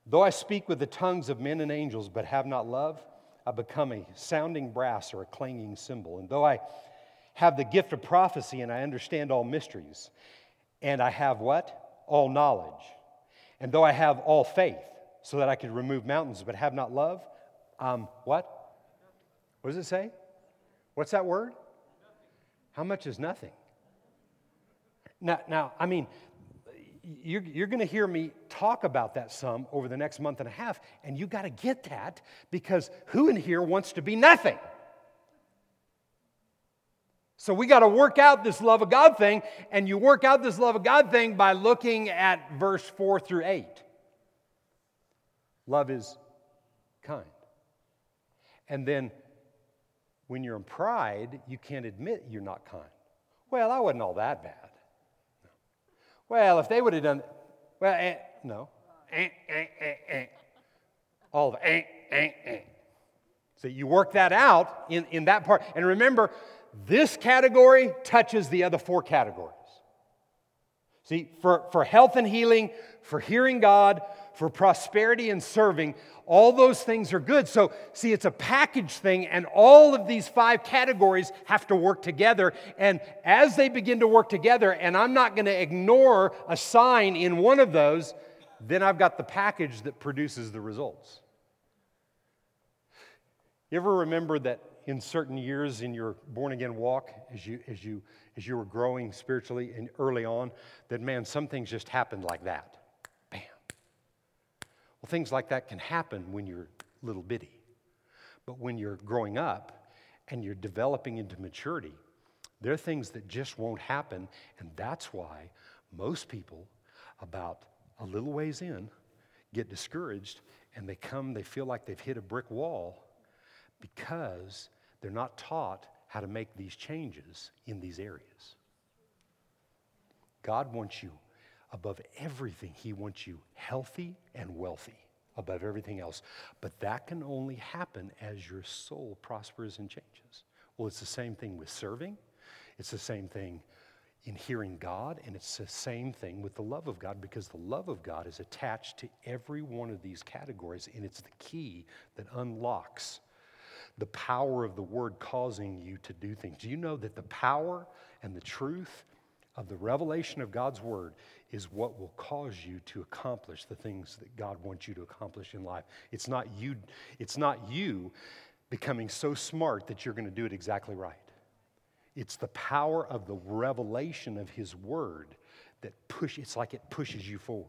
[0.10, 3.04] Though I speak with the tongues of men and angels, but have not love,
[3.46, 6.20] I become a sounding brass or a clanging cymbal.
[6.20, 6.60] And though I
[7.34, 10.10] have the gift of prophecy and I understand all mysteries,
[10.82, 12.04] and I have what?
[12.08, 12.84] All knowledge.
[13.60, 14.78] And though I have all faith,
[15.24, 17.22] so that I could remove mountains, but have not love,
[17.80, 18.50] um, what?
[19.62, 20.12] What does it say?
[20.94, 21.52] What's that word?
[22.72, 23.52] How much is nothing?
[25.20, 26.08] Now, now I mean,
[27.24, 30.48] you're, you're going to hear me talk about that some over the next month and
[30.48, 32.22] a half, and you got to get that
[32.52, 34.58] because who in here wants to be nothing?
[37.38, 40.42] So we got to work out this love of God thing, and you work out
[40.42, 43.66] this love of God thing by looking at verse 4 through 8.
[45.68, 46.18] Love is
[47.04, 47.26] kind.
[48.68, 49.12] And then
[50.28, 52.84] when you're in pride, you can't admit you're not kind.
[53.52, 54.67] Well, I wasn't all that bad.
[56.30, 57.24] Well, if they would have done,
[57.80, 58.70] well, eh, no.
[59.12, 60.26] Eh, eh, eh, eh.
[61.32, 62.60] All eh, eh, eh.
[63.58, 65.64] So you work that out in, in that part.
[65.76, 66.32] And remember,
[66.86, 69.57] this category touches the other four categories.
[71.08, 72.70] See, for, for health and healing,
[73.02, 74.02] for hearing God,
[74.34, 77.48] for prosperity and serving, all those things are good.
[77.48, 82.02] So, see, it's a package thing, and all of these five categories have to work
[82.02, 82.54] together.
[82.78, 87.16] And as they begin to work together, and I'm not going to ignore a sign
[87.16, 88.14] in one of those,
[88.60, 91.22] then I've got the package that produces the results.
[93.70, 97.84] You ever remember that in certain years in your born again walk, as you, as
[97.84, 98.02] you,
[98.38, 100.52] as you were growing spiritually and early on,
[100.88, 102.78] that man, some things just happened like that?
[103.30, 103.42] Bam.
[105.02, 106.70] Well, things like that can happen when you're
[107.02, 107.52] little bitty.
[108.46, 109.92] But when you're growing up
[110.30, 111.94] and you're developing into maturity,
[112.62, 114.30] there are things that just won't happen.
[114.60, 115.50] And that's why
[115.96, 116.70] most people,
[117.20, 117.64] about
[118.00, 118.90] a little ways in,
[119.54, 120.40] get discouraged
[120.78, 123.07] and they come, they feel like they've hit a brick wall
[123.80, 124.70] because
[125.02, 128.56] they're not taught how to make these changes in these areas.
[130.42, 131.12] God wants you
[131.74, 134.98] above everything, He wants you healthy and wealthy
[135.36, 136.22] above everything else.
[136.62, 140.44] But that can only happen as your soul prospers and changes.
[140.78, 142.18] Well, it's the same thing with serving,
[142.80, 143.62] it's the same thing
[144.26, 147.58] in hearing God, and it's the same thing with the love of God because the
[147.58, 151.86] love of God is attached to every one of these categories, and it's the key
[152.16, 153.22] that unlocks
[153.98, 156.58] the power of the word causing you to do things.
[156.60, 157.88] Do you know that the power
[158.24, 159.04] and the truth
[159.56, 161.14] of the revelation of God's word
[161.52, 165.56] is what will cause you to accomplish the things that God wants you to accomplish
[165.56, 165.86] in life.
[166.12, 166.76] It's not you,
[167.18, 168.12] it's not you
[168.70, 171.16] becoming so smart that you're going to do it exactly right.
[172.16, 175.36] It's the power of the revelation of his word
[175.82, 177.68] that push it's like it pushes you forward.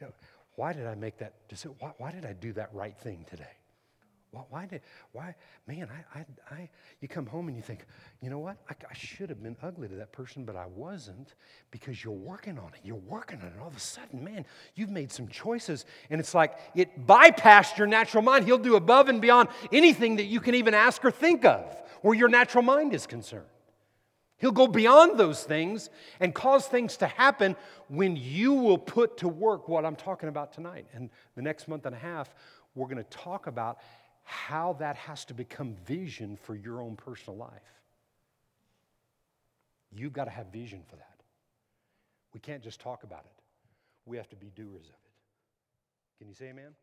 [0.00, 0.12] You know,
[0.56, 1.76] why did I make that decision?
[1.78, 3.44] Why, why did I do that right thing today?
[4.30, 4.82] Why did,
[5.12, 5.34] why,
[5.66, 6.68] man, I, I, I,
[7.00, 7.86] you come home and you think,
[8.20, 8.58] you know what?
[8.68, 11.34] I, I should have been ugly to that person, but I wasn't
[11.70, 12.80] because you're working on it.
[12.84, 13.54] You're working on it.
[13.60, 14.44] All of a sudden, man,
[14.74, 15.86] you've made some choices.
[16.10, 18.44] And it's like it bypassed your natural mind.
[18.44, 22.14] He'll do above and beyond anything that you can even ask or think of where
[22.14, 23.46] your natural mind is concerned.
[24.38, 25.88] He'll go beyond those things
[26.20, 27.56] and cause things to happen
[27.88, 30.86] when you will put to work what I'm talking about tonight.
[30.92, 32.34] And the next month and a half,
[32.74, 33.78] we're going to talk about
[34.26, 37.50] how that has to become vision for your own personal life.
[39.92, 41.20] You've got to have vision for that.
[42.34, 43.42] We can't just talk about it,
[44.04, 46.18] we have to be doers of it.
[46.18, 46.74] Can you say amen?